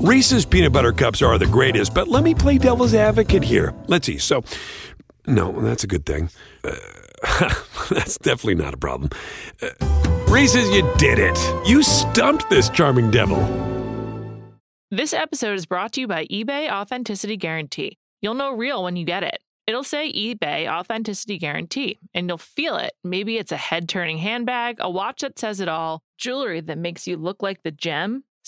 [0.00, 3.74] Reese's peanut butter cups are the greatest, but let me play devil's advocate here.
[3.86, 4.16] Let's see.
[4.16, 4.42] So,
[5.26, 6.30] no, that's a good thing.
[6.64, 6.74] Uh,
[7.90, 9.10] that's definitely not a problem.
[9.60, 9.68] Uh,
[10.26, 11.38] Reese's, you did it.
[11.68, 13.38] You stumped this charming devil.
[14.90, 17.98] This episode is brought to you by eBay Authenticity Guarantee.
[18.22, 19.38] You'll know real when you get it.
[19.66, 22.94] It'll say eBay Authenticity Guarantee, and you'll feel it.
[23.04, 27.06] Maybe it's a head turning handbag, a watch that says it all, jewelry that makes
[27.06, 28.24] you look like the gem.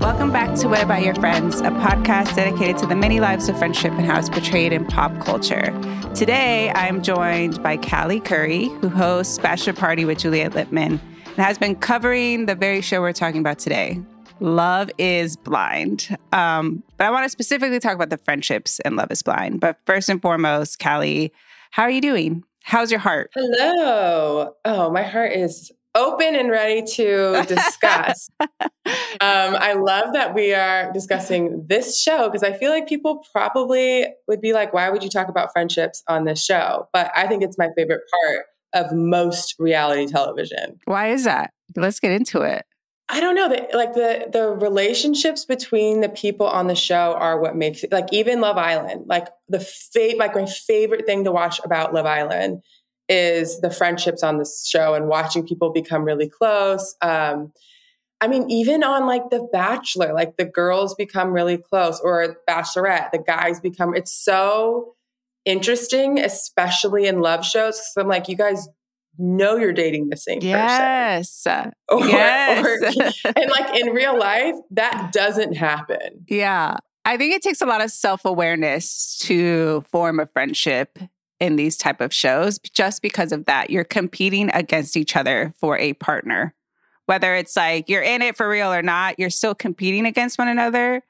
[0.00, 3.58] Welcome back to What About Your Friends, a podcast dedicated to the many lives of
[3.58, 5.72] friendship and how it's portrayed in pop culture.
[6.14, 11.58] Today, I'm joined by Callie Curry, who hosts Bachelor Party with Juliet Litman and has
[11.58, 14.00] been covering the very show we're talking about today.
[14.38, 16.16] Love is Blind.
[16.32, 19.58] Um, but I want to specifically talk about the friendships in Love is Blind.
[19.58, 21.32] But first and foremost, Callie,
[21.72, 22.44] how are you doing?
[22.62, 23.30] How's your heart?
[23.34, 24.54] Hello.
[24.64, 28.30] Oh, my heart is open and ready to discuss.
[28.40, 28.48] um,
[29.20, 34.40] I love that we are discussing this show because I feel like people probably would
[34.40, 36.88] be like, why would you talk about friendships on this show?
[36.92, 40.78] But I think it's my favorite part of most reality television.
[40.84, 41.50] Why is that?
[41.76, 42.64] Let's get into it.
[43.10, 47.40] I don't know that like the the relationships between the people on the show are
[47.40, 51.32] what makes it like even Love Island like the fate like my favorite thing to
[51.32, 52.62] watch about Love Island
[53.08, 56.94] is the friendships on this show and watching people become really close.
[57.00, 57.52] Um,
[58.20, 63.12] I mean, even on like The Bachelor, like the girls become really close, or Bachelorette,
[63.12, 63.94] the guys become.
[63.94, 64.94] It's so
[65.44, 67.76] interesting, especially in love shows.
[67.76, 68.68] Because I'm like, you guys
[69.18, 71.44] know you're dating the same yes.
[71.44, 71.72] person.
[71.90, 72.96] Or, yes.
[73.24, 76.24] Or, and like in real life, that doesn't happen.
[76.28, 76.76] Yeah.
[77.04, 80.98] I think it takes a lot of self awareness to form a friendship
[81.40, 85.78] in these type of shows just because of that you're competing against each other for
[85.78, 86.54] a partner.
[87.06, 90.48] Whether it's like you're in it for real or not you're still competing against one
[90.48, 91.02] another.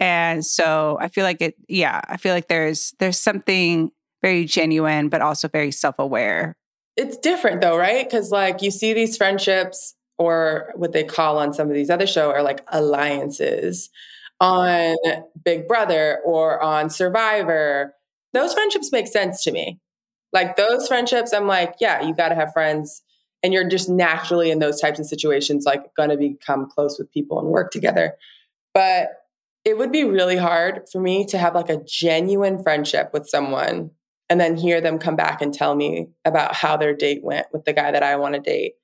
[0.00, 3.90] And so i feel like it yeah i feel like there's there's something
[4.22, 6.56] very genuine but also very self-aware.
[6.96, 8.04] It's different though right?
[8.04, 12.06] Because like you see these friendships or what they call on some of these other
[12.06, 13.90] shows are like alliances
[14.40, 14.96] on
[15.44, 17.94] big brother or on survivor
[18.32, 19.78] those friendships make sense to me.
[20.32, 23.02] Like those friendships, I'm like, yeah, you got to have friends.
[23.42, 27.10] And you're just naturally in those types of situations, like going to become close with
[27.12, 28.14] people and work together.
[28.74, 29.10] But
[29.64, 33.90] it would be really hard for me to have like a genuine friendship with someone
[34.28, 37.64] and then hear them come back and tell me about how their date went with
[37.64, 38.74] the guy that I want to date.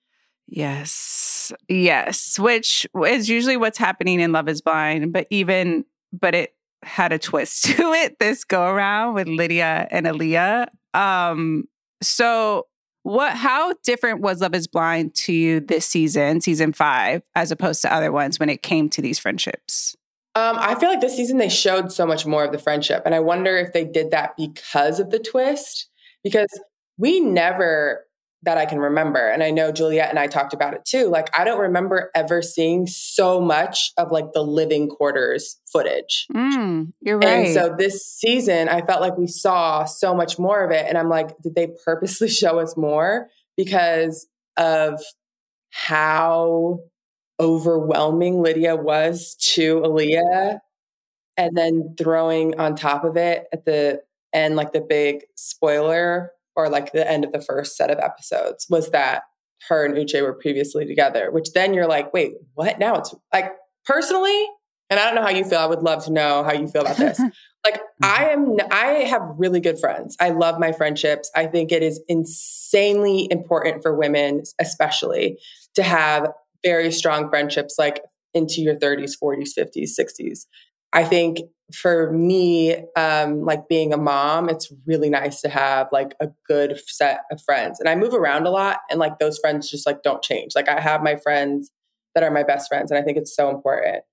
[0.47, 1.53] Yes.
[1.69, 2.39] Yes.
[2.39, 5.13] Which is usually what's happening in Love is Blind.
[5.13, 6.55] But even, but it
[6.85, 10.69] had a twist to it this go around with Lydia and Aaliyah.
[10.95, 11.65] Um,
[12.03, 12.67] so
[13.03, 17.83] what how different was Love is Blind to you this season, season five, as opposed
[17.83, 19.95] to other ones when it came to these friendships?
[20.37, 23.03] Um, I feel like this season they showed so much more of the friendship.
[23.05, 25.89] And I wonder if they did that because of the twist.
[26.25, 26.49] Because
[26.97, 28.07] we never
[28.45, 29.29] that I can remember.
[29.29, 31.09] And I know Juliet and I talked about it too.
[31.09, 36.27] Like, I don't remember ever seeing so much of like the living quarters footage.
[36.35, 37.47] Mm, you're right.
[37.47, 40.87] And so this season, I felt like we saw so much more of it.
[40.87, 44.27] And I'm like, did they purposely show us more because
[44.57, 45.03] of
[45.71, 46.81] how
[47.41, 50.59] overwhelming Lydia was to Aaliyah?
[51.37, 54.03] And then throwing on top of it at the
[54.33, 58.67] end, like the big spoiler or like the end of the first set of episodes
[58.71, 59.23] was that
[59.69, 62.79] her and Uche were previously together, which then you're like, wait, what?
[62.79, 63.53] Now it's like
[63.87, 64.47] personally,
[64.91, 65.59] and I don't know how you feel.
[65.59, 67.19] I would love to know how you feel about this.
[67.65, 68.05] like mm-hmm.
[68.05, 70.17] I am I have really good friends.
[70.21, 71.31] I love my friendships.
[71.35, 75.39] I think it is insanely important for women especially
[75.75, 76.29] to have
[76.65, 78.01] very strong friendships like
[78.35, 80.47] into your 30s, 40s, 50s, 60s.
[80.93, 81.39] I think
[81.73, 86.79] for me, um, like being a mom, it's really nice to have like a good
[86.87, 87.81] set of friends.
[87.81, 90.55] And I move around a lot, and like those friends just like don't change.
[90.55, 91.71] Like I have my friends
[92.15, 94.05] that are my best friends, and I think it's so important.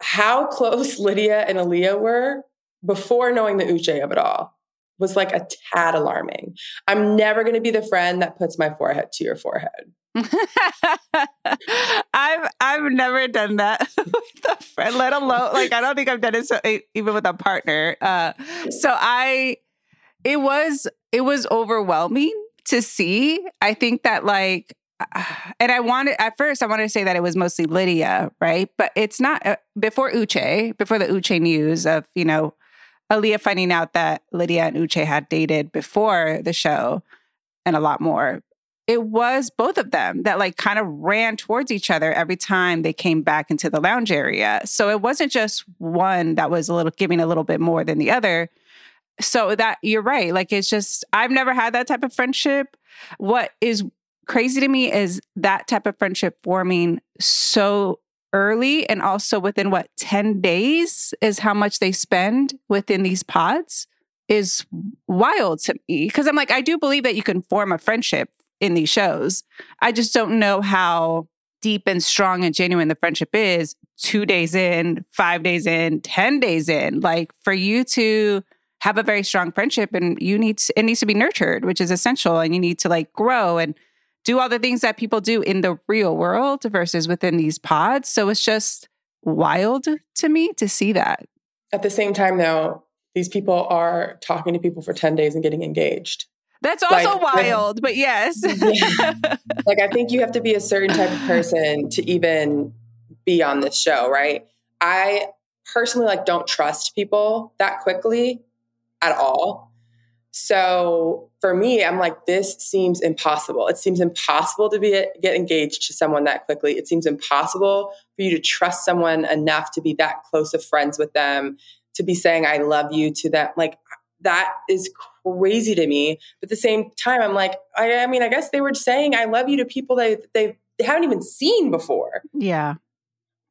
[0.00, 2.42] How close Lydia and Aaliyah were
[2.84, 4.56] before knowing the Uche of it all
[4.98, 6.56] was like a tad alarming.
[6.88, 9.92] I'm never going to be the friend that puts my forehead to your forehead.
[12.14, 16.20] I've I've never done that with a friend, let alone like I don't think I've
[16.20, 16.60] done it so,
[16.94, 17.96] even with a partner.
[18.00, 18.32] Uh,
[18.70, 19.56] so I,
[20.24, 22.32] it was it was overwhelming
[22.66, 23.44] to see.
[23.60, 24.74] I think that like,
[25.60, 28.70] and I wanted at first I wanted to say that it was mostly Lydia, right?
[28.78, 32.54] But it's not uh, before Uche, before the Uche news of you know
[33.12, 37.02] Aaliyah finding out that Lydia and Uche had dated before the show
[37.64, 38.42] and a lot more
[38.86, 42.82] it was both of them that like kind of ran towards each other every time
[42.82, 44.60] they came back into the lounge area.
[44.64, 47.98] So it wasn't just one that was a little giving a little bit more than
[47.98, 48.48] the other.
[49.20, 50.32] So that you're right.
[50.32, 52.76] Like it's just I've never had that type of friendship.
[53.18, 53.82] What is
[54.26, 58.00] crazy to me is that type of friendship forming so
[58.32, 63.86] early and also within what 10 days is how much they spend within these pods
[64.28, 64.66] is
[65.06, 68.28] wild to me because I'm like I do believe that you can form a friendship
[68.60, 69.44] in these shows.
[69.80, 71.28] I just don't know how
[71.62, 76.40] deep and strong and genuine the friendship is two days in, five days in, 10
[76.40, 77.00] days in.
[77.00, 78.42] Like for you to
[78.80, 81.80] have a very strong friendship and you need to, it needs to be nurtured, which
[81.80, 82.38] is essential.
[82.38, 83.74] And you need to like grow and
[84.24, 88.08] do all the things that people do in the real world versus within these pods.
[88.08, 88.88] So it's just
[89.22, 89.86] wild
[90.16, 91.26] to me to see that.
[91.72, 95.42] At the same time, though, these people are talking to people for 10 days and
[95.42, 96.26] getting engaged.
[96.62, 98.40] That's also like, wild, but yes.
[98.42, 99.14] yeah.
[99.66, 102.72] Like I think you have to be a certain type of person to even
[103.24, 104.46] be on this show, right?
[104.80, 105.28] I
[105.72, 108.42] personally like don't trust people that quickly
[109.02, 109.72] at all.
[110.30, 113.68] So for me, I'm like, this seems impossible.
[113.68, 116.76] It seems impossible to be get engaged to someone that quickly.
[116.76, 120.98] It seems impossible for you to trust someone enough to be that close of friends
[120.98, 121.56] with them,
[121.94, 123.48] to be saying I love you to them.
[123.56, 123.78] Like
[124.20, 124.90] that is
[125.26, 126.18] crazy to me.
[126.40, 129.14] But at the same time, I'm like, I, I mean, I guess they were saying
[129.14, 132.22] I love you to people that they, they haven't even seen before.
[132.32, 132.74] Yeah.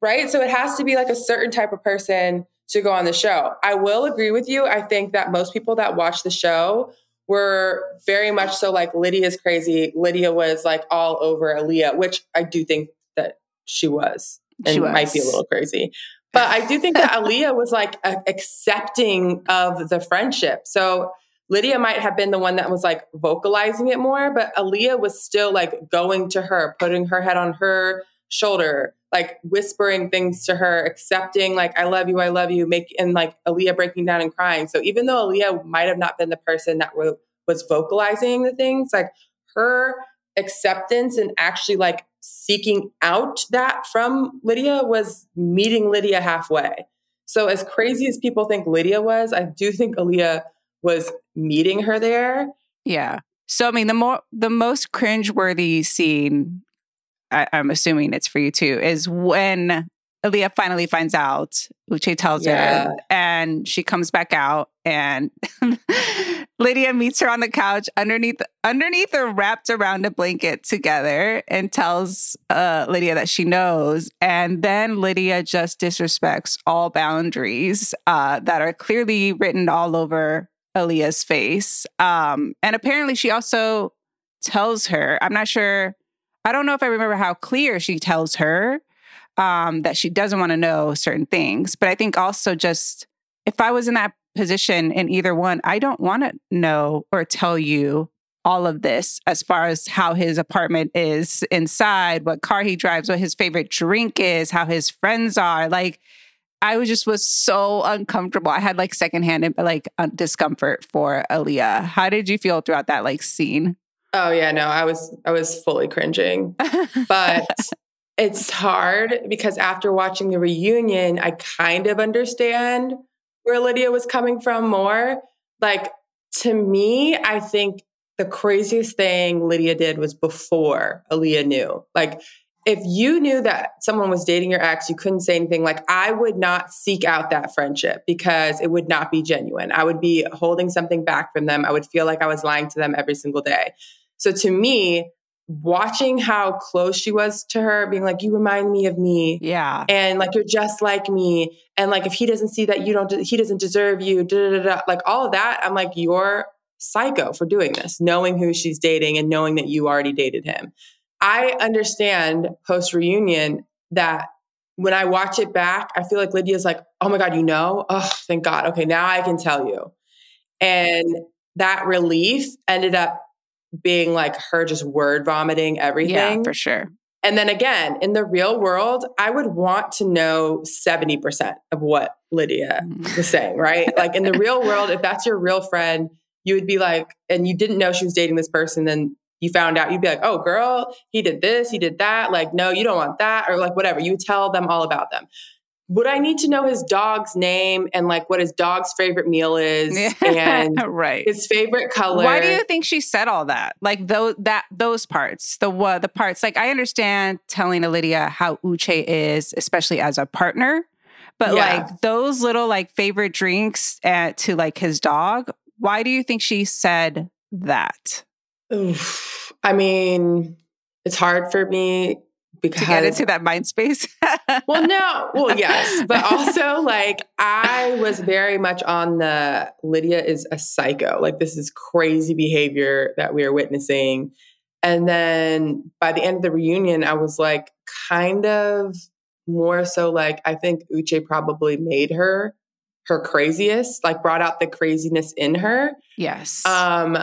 [0.00, 0.30] Right.
[0.30, 3.12] So it has to be like a certain type of person to go on the
[3.12, 3.52] show.
[3.62, 4.66] I will agree with you.
[4.66, 6.92] I think that most people that watch the show
[7.28, 9.92] were very much so like Lydia's crazy.
[9.96, 14.80] Lydia was like all over Aaliyah, which I do think that she was and she
[14.80, 14.92] was.
[14.92, 15.92] might be a little crazy.
[16.32, 20.62] But I do think that Aaliyah was like accepting of the friendship.
[20.64, 21.10] So
[21.48, 25.22] Lydia might have been the one that was like vocalizing it more, but Aaliyah was
[25.22, 30.56] still like going to her, putting her head on her shoulder, like whispering things to
[30.56, 34.20] her, accepting like "I love you, I love you," make and like Aaliyah breaking down
[34.20, 34.66] and crying.
[34.66, 37.16] So even though Aaliyah might have not been the person that w-
[37.46, 39.12] was vocalizing the things, like
[39.54, 39.94] her
[40.36, 46.86] acceptance and actually like seeking out that from Lydia was meeting Lydia halfway.
[47.24, 50.42] So as crazy as people think Lydia was, I do think Aaliyah
[50.86, 52.48] was meeting her there.
[52.84, 53.18] Yeah.
[53.48, 56.62] So I mean, the more the most cringeworthy scene,
[57.30, 59.88] I, am assuming it's for you too, is when
[60.24, 61.66] Aaliyah finally finds out.
[61.90, 62.84] Uche tells yeah.
[62.84, 65.30] her, and she comes back out, and
[66.58, 71.72] Lydia meets her on the couch underneath underneath or wrapped around a blanket together, and
[71.72, 74.08] tells uh, Lydia that she knows.
[74.20, 81.24] And then Lydia just disrespects all boundaries uh, that are clearly written all over Aaliyah's
[81.24, 81.86] face.
[81.98, 83.92] Um, and apparently, she also
[84.42, 85.96] tells her, I'm not sure,
[86.44, 88.80] I don't know if I remember how clear she tells her
[89.36, 91.74] um, that she doesn't want to know certain things.
[91.74, 93.06] But I think also just
[93.46, 97.24] if I was in that position in either one, I don't want to know or
[97.24, 98.10] tell you
[98.44, 103.08] all of this as far as how his apartment is inside, what car he drives,
[103.08, 105.68] what his favorite drink is, how his friends are.
[105.68, 105.98] Like,
[106.62, 108.50] I was just was so uncomfortable.
[108.50, 111.84] I had like secondhand uh, like uh, discomfort for Aaliyah.
[111.84, 113.76] How did you feel throughout that like scene?
[114.12, 116.56] Oh yeah, no, I was I was fully cringing.
[117.08, 117.46] But
[118.16, 122.94] it's hard because after watching the reunion, I kind of understand
[123.42, 125.20] where Lydia was coming from more.
[125.60, 125.90] Like
[126.40, 127.82] to me, I think
[128.18, 131.84] the craziest thing Lydia did was before Aaliyah knew.
[131.94, 132.20] Like,
[132.66, 135.62] if you knew that someone was dating your ex, you couldn't say anything.
[135.62, 139.70] Like, I would not seek out that friendship because it would not be genuine.
[139.70, 141.64] I would be holding something back from them.
[141.64, 143.72] I would feel like I was lying to them every single day.
[144.16, 145.12] So, to me,
[145.46, 149.38] watching how close she was to her, being like, You remind me of me.
[149.40, 149.84] Yeah.
[149.88, 151.56] And like, you're just like me.
[151.76, 154.62] And like, if he doesn't see that you don't, he doesn't deserve you, da, da,
[154.62, 156.46] da, like all of that, I'm like, You're
[156.78, 160.72] psycho for doing this, knowing who she's dating and knowing that you already dated him.
[161.26, 164.26] I understand post reunion that
[164.76, 167.84] when I watch it back, I feel like Lydia's like, oh my God, you know?
[167.88, 168.66] Oh, thank God.
[168.66, 169.90] Okay, now I can tell you.
[170.60, 171.04] And
[171.56, 173.20] that relief ended up
[173.82, 176.14] being like her just word vomiting everything.
[176.14, 176.92] Yeah, for sure.
[177.24, 182.14] And then again, in the real world, I would want to know 70% of what
[182.30, 183.16] Lydia mm.
[183.16, 183.90] was saying, right?
[183.96, 186.10] like in the real world, if that's your real friend,
[186.44, 189.50] you would be like, and you didn't know she was dating this person, then you
[189.50, 192.32] found out, you'd be like, oh, girl, he did this, he did that.
[192.32, 194.00] Like, no, you don't want that, or like whatever.
[194.00, 195.26] You tell them all about them.
[195.88, 199.56] Would I need to know his dog's name and like what his dog's favorite meal
[199.56, 201.24] is and right.
[201.24, 202.24] his favorite color?
[202.24, 203.76] Why do you think she said all that?
[203.80, 206.42] Like those that those parts, the what the parts.
[206.42, 210.84] Like I understand telling Lydia how Uche is, especially as a partner,
[211.38, 211.76] but yeah.
[211.76, 215.50] like those little like favorite drinks at, to like his dog.
[215.78, 218.24] Why do you think she said that?
[218.72, 219.52] Oof.
[219.62, 220.56] I mean,
[221.04, 222.18] it's hard for me
[222.60, 224.06] because to get into that mind space.
[224.66, 230.46] well, no, well, yes, but also like I was very much on the Lydia is
[230.50, 231.18] a psycho.
[231.20, 234.32] Like this is crazy behavior that we are witnessing.
[234.82, 237.70] And then by the end of the reunion, I was like
[238.08, 238.96] kind of
[239.46, 242.54] more so like I think Uche probably made her
[243.06, 245.92] her craziest, like brought out the craziness in her.
[246.16, 246.64] Yes.
[246.66, 247.16] Um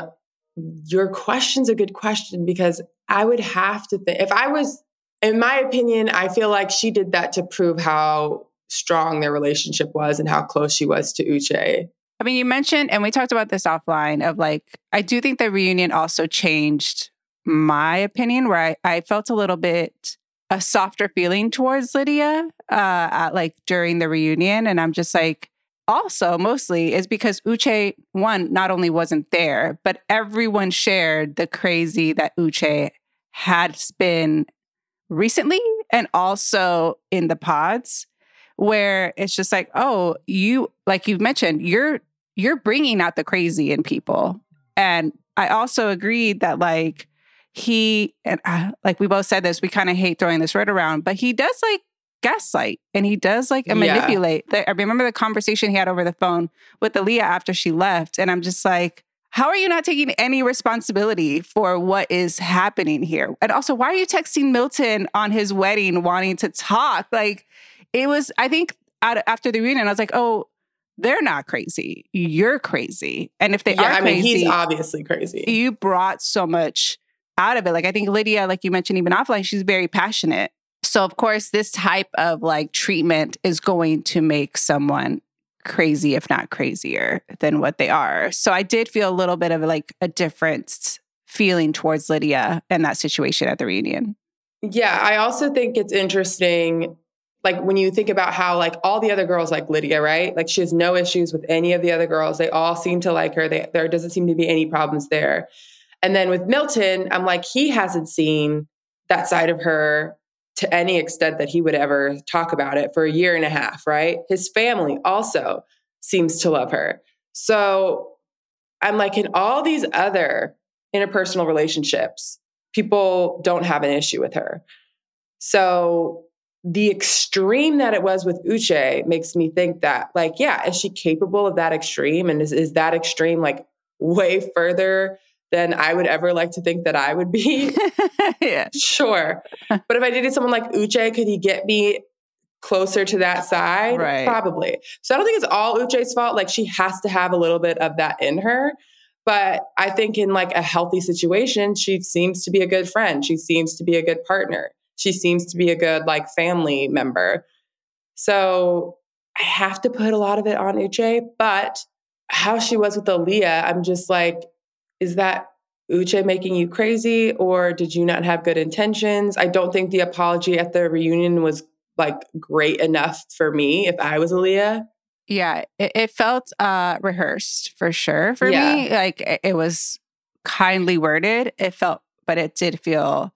[0.55, 4.83] your question's a good question because I would have to think if I was,
[5.21, 9.93] in my opinion, I feel like she did that to prove how strong their relationship
[9.93, 11.87] was and how close she was to Uche.
[12.19, 15.39] I mean, you mentioned, and we talked about this offline of like, I do think
[15.39, 17.09] the reunion also changed
[17.45, 20.17] my opinion, where I, I felt a little bit
[20.49, 22.75] a softer feeling towards Lydia, uh,
[23.11, 24.67] at, like during the reunion.
[24.67, 25.49] And I'm just like,
[25.87, 32.13] also mostly is because Uche, one, not only wasn't there, but everyone shared the crazy
[32.13, 32.91] that Uche
[33.31, 34.45] had been
[35.09, 35.59] recently
[35.91, 38.07] and also in the pods
[38.55, 41.99] where it's just like oh you like you've mentioned you're
[42.35, 44.39] you're bringing out the crazy in people.
[44.75, 47.07] And i also agreed that like
[47.53, 50.69] he and uh, like we both said this we kind of hate throwing this word
[50.69, 51.81] around but he does like
[52.23, 53.75] gaslight and he does like yeah.
[53.75, 54.45] manipulate.
[54.51, 56.49] I remember the conversation he had over the phone
[56.81, 58.17] with Aaliyah after she left.
[58.17, 63.01] And I'm just like, how are you not taking any responsibility for what is happening
[63.01, 63.35] here?
[63.41, 67.07] And also, why are you texting Milton on his wedding wanting to talk?
[67.11, 67.47] Like,
[67.93, 70.49] it was, I think, after the reunion, I was like, oh,
[70.99, 72.05] they're not crazy.
[72.13, 73.31] You're crazy.
[73.39, 75.43] And if they yeah, are crazy, I mean, he's obviously crazy.
[75.47, 76.99] You brought so much
[77.39, 77.71] out of it.
[77.71, 80.51] Like, I think Lydia, like you mentioned, even offline, she's very passionate
[80.83, 85.21] so, of course, this type of like treatment is going to make someone
[85.65, 88.31] crazy, if not crazier than what they are.
[88.31, 92.83] So, I did feel a little bit of like a different feeling towards Lydia in
[92.83, 94.15] that situation at the reunion.
[94.61, 96.95] Yeah, I also think it's interesting
[97.43, 100.35] like when you think about how like all the other girls like Lydia, right?
[100.35, 102.37] Like she has no issues with any of the other girls.
[102.37, 103.49] They all seem to like her.
[103.49, 105.49] They, there doesn't seem to be any problems there.
[106.01, 108.67] And then with Milton, I'm like he hasn't seen
[109.09, 110.15] that side of her
[110.57, 113.49] to any extent that he would ever talk about it for a year and a
[113.49, 114.19] half, right?
[114.29, 115.63] His family also
[116.01, 117.01] seems to love her.
[117.31, 118.11] So
[118.81, 120.55] I'm like, in all these other
[120.95, 122.39] interpersonal relationships,
[122.73, 124.63] people don't have an issue with her.
[125.39, 126.23] So
[126.63, 130.89] the extreme that it was with Uche makes me think that, like, yeah, is she
[130.89, 132.29] capable of that extreme?
[132.29, 133.65] And is, is that extreme like
[133.99, 135.17] way further
[135.53, 137.73] than I would ever like to think that I would be.
[138.41, 138.69] yeah.
[138.73, 139.43] Sure.
[139.69, 141.99] But if I dated someone like Uche, could he get me
[142.61, 143.99] closer to that side?
[143.99, 144.25] Right.
[144.25, 144.79] Probably.
[145.03, 146.35] So I don't think it's all Uche's fault.
[146.35, 148.73] Like she has to have a little bit of that in her.
[149.27, 153.23] But I think in like a healthy situation, she seems to be a good friend.
[153.23, 154.71] She seems to be a good partner.
[154.95, 157.45] She seems to be a good like family member.
[158.15, 158.97] So
[159.39, 161.77] I have to put a lot of it on Uche, but
[162.27, 164.43] how she was with Aaliyah, I'm just like,
[165.03, 165.49] is that
[165.91, 169.37] Uche making you crazy or did you not have good intentions?
[169.37, 171.63] I don't think the apology at the reunion was
[171.97, 174.87] like great enough for me if I was Aaliyah.
[175.27, 178.75] Yeah, it, it felt uh rehearsed for sure for yeah.
[178.75, 178.89] me.
[178.89, 179.99] Like it, it was
[180.43, 181.53] kindly worded.
[181.57, 183.33] It felt, but it did feel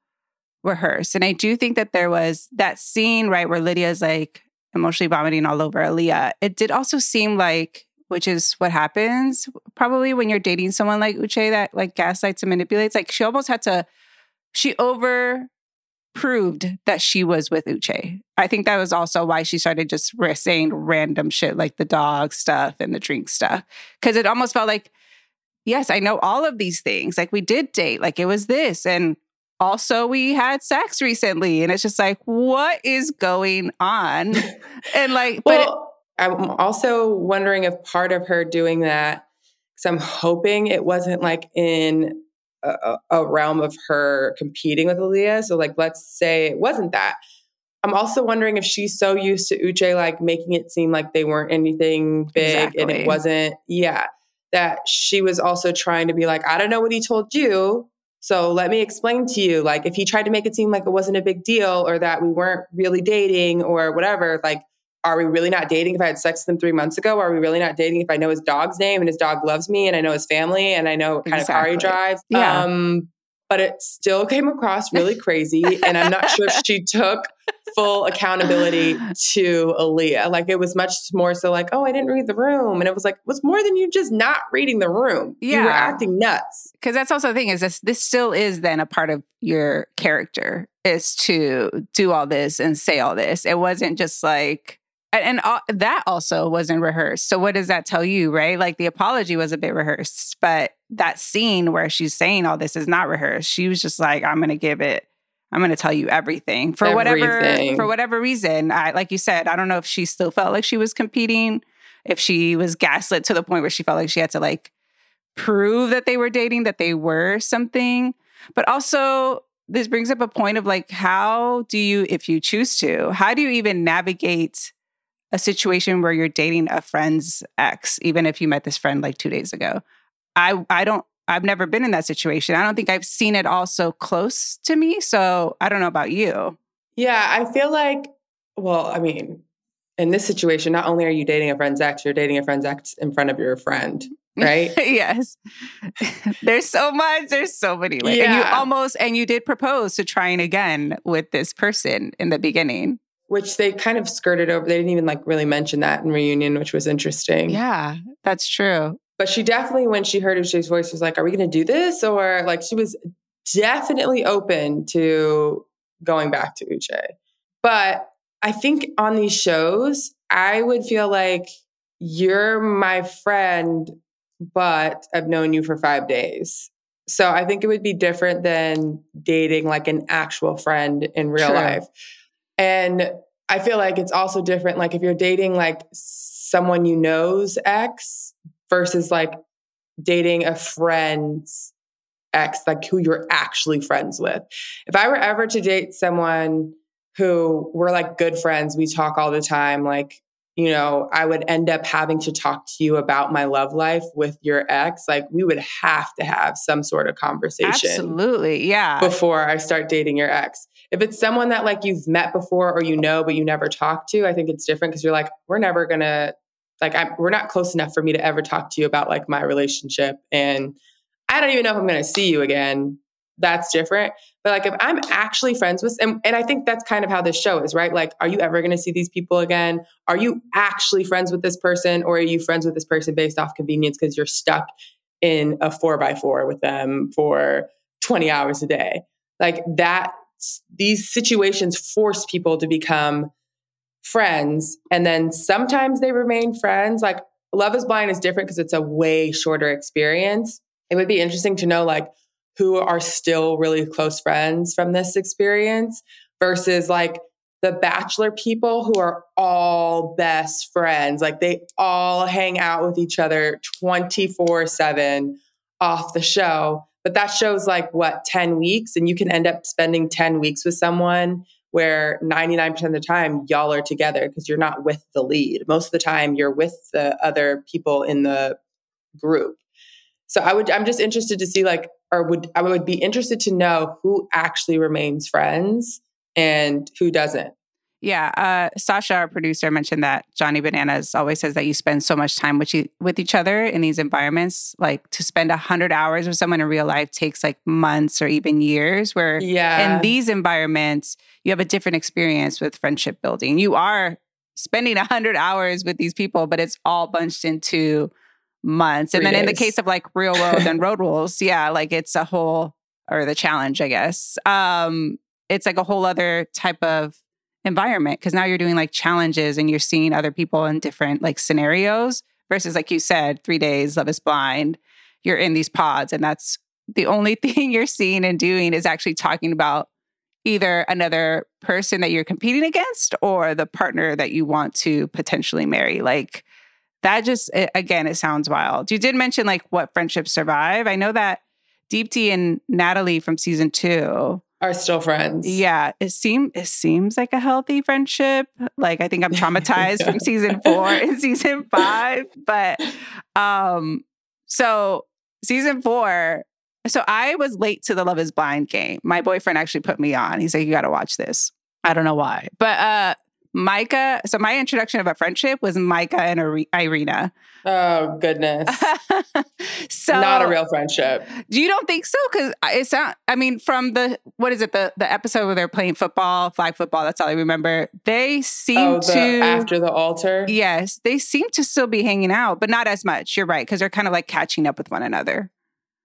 [0.64, 1.16] rehearsed.
[1.16, 4.44] And I do think that there was that scene, right, where Lydia's like
[4.74, 6.32] emotionally vomiting all over Aaliyah.
[6.42, 11.18] It did also seem like, which is what happens probably when you're dating someone like
[11.18, 12.96] Uche that like gaslights and manipulates.
[12.96, 13.86] Like she almost had to,
[14.54, 15.48] she over
[16.16, 18.20] proved that she was with Uche.
[18.38, 22.34] I think that was also why she started just saying random shit like the dog
[22.34, 23.64] stuff and the drink stuff.
[24.02, 24.92] Cause it almost felt like,
[25.66, 27.18] yes, I know all of these things.
[27.18, 28.86] Like we did date, like it was this.
[28.86, 29.18] And
[29.60, 31.62] also we had sex recently.
[31.62, 34.34] And it's just like, what is going on?
[34.96, 35.88] and like, well, but it,
[36.20, 39.26] I'm also wondering if part of her doing that,
[39.76, 42.24] because I'm hoping it wasn't like in
[42.64, 45.44] a, a realm of her competing with Aaliyah.
[45.44, 47.16] So, like, let's say it wasn't that.
[47.84, 51.24] I'm also wondering if she's so used to Uche like making it seem like they
[51.24, 52.82] weren't anything big exactly.
[52.82, 54.08] and it wasn't, yeah,
[54.52, 57.88] that she was also trying to be like, I don't know what he told you.
[58.20, 59.62] So let me explain to you.
[59.62, 62.00] Like, if he tried to make it seem like it wasn't a big deal or
[62.00, 64.64] that we weren't really dating or whatever, like,
[65.04, 67.20] are we really not dating if I had sex with him three months ago?
[67.20, 69.70] Are we really not dating if I know his dog's name and his dog loves
[69.70, 71.54] me and I know his family and I know what kind exactly.
[71.54, 72.24] of car he drives?
[72.30, 72.64] Yeah.
[72.64, 73.10] Um,
[73.50, 75.64] but it still came across really crazy.
[75.86, 77.26] and I'm not sure if she took
[77.76, 80.30] full accountability to Aaliyah.
[80.30, 82.82] Like it was much more so like, oh, I didn't read the room.
[82.82, 85.36] And it was like, it was more than you just not reading the room.
[85.40, 85.60] Yeah.
[85.60, 86.72] You were acting nuts.
[86.74, 89.88] Because that's also the thing is this this still is then a part of your
[89.96, 93.46] character is to do all this and say all this.
[93.46, 94.80] It wasn't just like
[95.14, 97.30] and that also wasn't rehearsed.
[97.30, 98.60] So what does that tell you, right?
[98.60, 102.76] Like the apology was a bit rehearsed, but that scene where she's saying all this
[102.76, 103.50] is not rehearsed.
[103.50, 105.08] She was just like, "I'm going to give it.
[105.52, 107.22] I'm going to tell you everything for everything.
[107.22, 110.52] whatever for whatever reason." I like you said, I don't know if she still felt
[110.52, 111.64] like she was competing,
[112.06, 114.72] if she was gaslit to the point where she felt like she had to like
[115.36, 118.14] prove that they were dating, that they were something.
[118.56, 122.78] But also, this brings up a point of like, how do you, if you choose
[122.80, 124.74] to, how do you even navigate?
[125.32, 129.18] A situation where you're dating a friend's ex, even if you met this friend like
[129.18, 129.82] two days ago.
[130.36, 132.56] I I don't I've never been in that situation.
[132.56, 135.02] I don't think I've seen it all so close to me.
[135.02, 136.58] So I don't know about you.
[136.96, 138.06] Yeah, I feel like,
[138.56, 139.44] well, I mean,
[139.98, 142.66] in this situation, not only are you dating a friend's ex, you're dating a friend's
[142.66, 144.06] ex in front of your friend,
[144.38, 144.72] right?
[144.78, 145.38] yes.
[146.42, 147.28] There's so much.
[147.28, 148.18] There's so many ways.
[148.18, 148.26] Yeah.
[148.26, 152.40] And you almost, and you did propose to trying again with this person in the
[152.40, 154.66] beginning which they kind of skirted over.
[154.66, 157.50] They didn't even like really mention that in reunion, which was interesting.
[157.50, 159.00] Yeah, that's true.
[159.18, 161.66] But she definitely, when she heard Uche's voice, was like, "Are we going to do
[161.66, 162.96] this?" Or like she was
[163.54, 165.66] definitely open to
[166.04, 167.02] going back to Uche.
[167.64, 168.08] But
[168.42, 171.48] I think on these shows, I would feel like
[172.00, 173.90] you're my friend,
[174.54, 176.70] but I've known you for five days.
[177.08, 181.48] So I think it would be different than dating like an actual friend in real
[181.48, 181.56] True.
[181.56, 181.86] life.
[182.58, 183.12] And
[183.50, 184.78] I feel like it's also different.
[184.78, 188.34] Like if you're dating like someone you know's ex
[188.70, 189.34] versus like
[190.02, 191.74] dating a friend's
[192.34, 194.44] ex, like who you're actually friends with.
[194.86, 196.74] If I were ever to date someone
[197.16, 200.22] who we're like good friends, we talk all the time, like
[200.58, 204.04] you know, I would end up having to talk to you about my love life
[204.16, 207.92] with your ex, like we would have to have some sort of conversation.
[207.92, 208.68] Absolutely.
[208.68, 209.00] Yeah.
[209.00, 210.68] Before I start dating your ex.
[210.92, 214.08] If it's someone that like you've met before or you know, but you never talk
[214.10, 216.34] to, I think it's different because you're like, we're never to,
[216.80, 219.28] like, I'm, we're not close enough for me to ever talk to you about like
[219.28, 220.18] my relationship.
[220.32, 220.76] And
[221.28, 223.00] I don't even know if I'm to see you again
[223.38, 224.14] that's different.
[224.44, 227.22] But like if I'm actually friends with and, and I think that's kind of how
[227.22, 227.94] this show is, right?
[227.94, 229.82] Like, are you ever gonna see these people again?
[230.08, 233.38] Are you actually friends with this person or are you friends with this person based
[233.38, 234.68] off convenience because you're stuck
[235.22, 237.70] in a four by four with them for
[238.02, 239.02] 20 hours a day?
[239.40, 240.14] Like that
[240.76, 243.32] these situations force people to become
[244.04, 247.02] friends and then sometimes they remain friends.
[247.02, 247.20] Like
[247.54, 250.62] Love is Blind is different because it's a way shorter experience.
[250.90, 252.08] It would be interesting to know like
[252.58, 256.02] who are still really close friends from this experience
[256.40, 257.20] versus like
[257.62, 261.22] the bachelor people who are all best friends.
[261.22, 265.40] Like they all hang out with each other 24 7
[265.80, 266.88] off the show.
[267.08, 268.98] But that show's like what, 10 weeks?
[268.98, 273.46] And you can end up spending 10 weeks with someone where 99% of the time
[273.48, 275.64] y'all are together because you're not with the lead.
[275.70, 278.58] Most of the time you're with the other people in the
[279.22, 279.56] group.
[280.26, 283.40] So I would I'm just interested to see like or would I would be interested
[283.40, 286.02] to know who actually remains friends
[286.36, 287.54] and who doesn't.
[288.00, 292.16] Yeah, uh, Sasha, our producer, mentioned that Johnny Bananas always says that you spend so
[292.16, 294.76] much time with, you, with each other in these environments.
[294.78, 298.62] Like to spend 100 hours with someone in real life takes like months or even
[298.62, 299.96] years, where Yeah.
[299.96, 303.58] in these environments, you have a different experience with friendship building.
[303.58, 304.18] You are
[304.56, 308.12] spending 100 hours with these people, but it's all bunched into
[308.64, 309.14] months.
[309.16, 311.92] And Three then in the case of like real world and road rules, yeah, like
[311.92, 312.76] it's a whole,
[313.10, 314.38] or the challenge, I guess.
[314.46, 315.18] Um,
[315.50, 317.16] it's like a whole other type of
[317.68, 321.38] environment because now you're doing like challenges and you're seeing other people in different like
[321.38, 324.78] scenarios versus like you said, three days, love is blind.
[325.24, 329.14] You're in these pods and that's the only thing you're seeing and doing is actually
[329.14, 329.90] talking about
[330.46, 335.66] either another person that you're competing against or the partner that you want to potentially
[335.66, 336.00] marry.
[336.00, 336.46] Like
[337.04, 338.90] that just it, again, it sounds wild.
[338.90, 340.88] You did mention like what friendships survive.
[340.88, 341.42] I know that
[341.92, 344.42] Deepti and Natalie from season two.
[344.60, 345.48] Are still friends.
[345.48, 348.48] Yeah, it seems it seems like a healthy friendship.
[348.76, 352.80] Like I think I'm traumatized from season four and season five, but
[353.36, 354.04] um,
[354.48, 355.06] so
[355.46, 356.44] season four.
[356.88, 359.00] So I was late to the Love Is Blind game.
[359.04, 360.40] My boyfriend actually put me on.
[360.40, 361.52] He said you got to watch this.
[361.84, 363.16] I don't know why, but uh,
[363.54, 364.22] Micah.
[364.26, 367.32] So my introduction of a friendship was Micah and Irina.
[367.66, 368.70] Oh goodness.
[369.90, 371.28] so Not a real friendship.
[371.50, 372.18] you don't think so?
[372.32, 373.18] Because it's not.
[373.28, 374.72] I mean, from the what is it?
[374.72, 377.04] The the episode where they're playing football, flag football.
[377.04, 377.90] That's all I remember.
[378.06, 380.46] They seem Oh, the to after the altar.
[380.48, 383.36] Yes, they seem to still be hanging out, but not as much.
[383.36, 385.52] You're right because they're kind of like catching up with one another.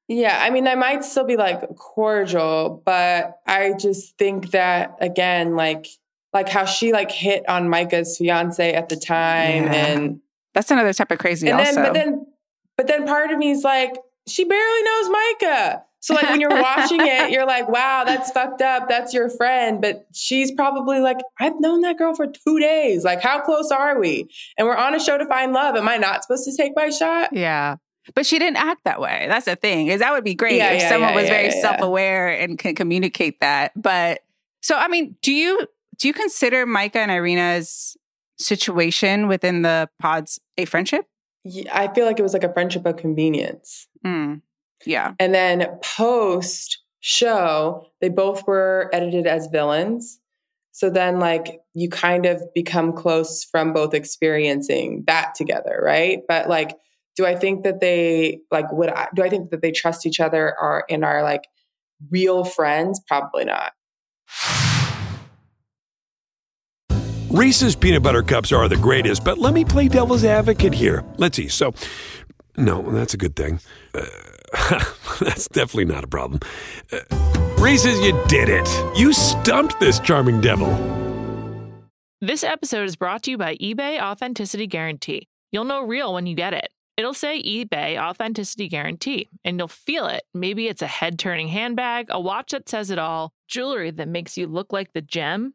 [0.09, 5.55] Yeah, I mean, I might still be like cordial, but I just think that again,
[5.55, 5.87] like
[6.33, 9.73] like how she like hit on Micah's fiance at the time, Yeah.
[9.75, 10.21] and
[10.55, 11.49] That's another type of crazy.
[11.49, 12.27] and also, then but then
[12.77, 15.83] but then part of me is like, she barely knows Micah.
[16.01, 18.89] So like when you're watching it, you're like, wow, that's fucked up.
[18.89, 23.05] That's your friend, but she's probably like, I've known that girl for two days.
[23.05, 24.29] Like, how close are we?
[24.59, 25.77] And we're on a show to find love.
[25.77, 27.33] Am I not supposed to take my shot?
[27.33, 27.77] yeah.
[28.17, 29.27] But she didn't act that way.
[29.29, 29.87] That's the thing.
[29.87, 32.75] Is that would be great Yeah, if yeah, someone yeah, was very self-aware and can
[32.75, 33.71] communicate that.
[33.81, 34.23] But
[34.61, 35.69] so I mean, do you
[35.99, 37.97] do you consider Micah and Irina's
[38.39, 41.07] situation within the pods a friendship?
[41.45, 43.89] Yeah, I feel like it was like a friendship of convenience.
[44.05, 44.43] Mm.
[44.85, 45.15] Yeah.
[45.19, 50.21] And then post show, they both were edited as villains.
[50.75, 56.21] So then, like, you kind of become close from both experiencing that together, right?
[56.27, 56.77] But, like,
[57.15, 60.19] do I think that they, like, would I, do I think that they trust each
[60.19, 61.43] other or and are like
[62.11, 63.01] real friends?
[63.07, 63.73] Probably not.
[67.33, 71.03] Reese's peanut butter cups are the greatest, but let me play devil's advocate here.
[71.17, 71.49] Let's see.
[71.49, 71.73] So,
[72.59, 73.59] no, that's a good thing.
[73.95, 74.05] Uh,
[75.19, 76.41] that's definitely not a problem.
[76.93, 76.99] Uh,
[77.57, 78.69] Reese's, you did it.
[78.95, 80.69] You stumped this charming devil.
[82.21, 85.27] This episode is brought to you by eBay Authenticity Guarantee.
[85.53, 86.69] You'll know real when you get it.
[86.99, 90.25] It'll say eBay Authenticity Guarantee, and you'll feel it.
[90.35, 94.37] Maybe it's a head turning handbag, a watch that says it all, jewelry that makes
[94.37, 95.55] you look like the gem.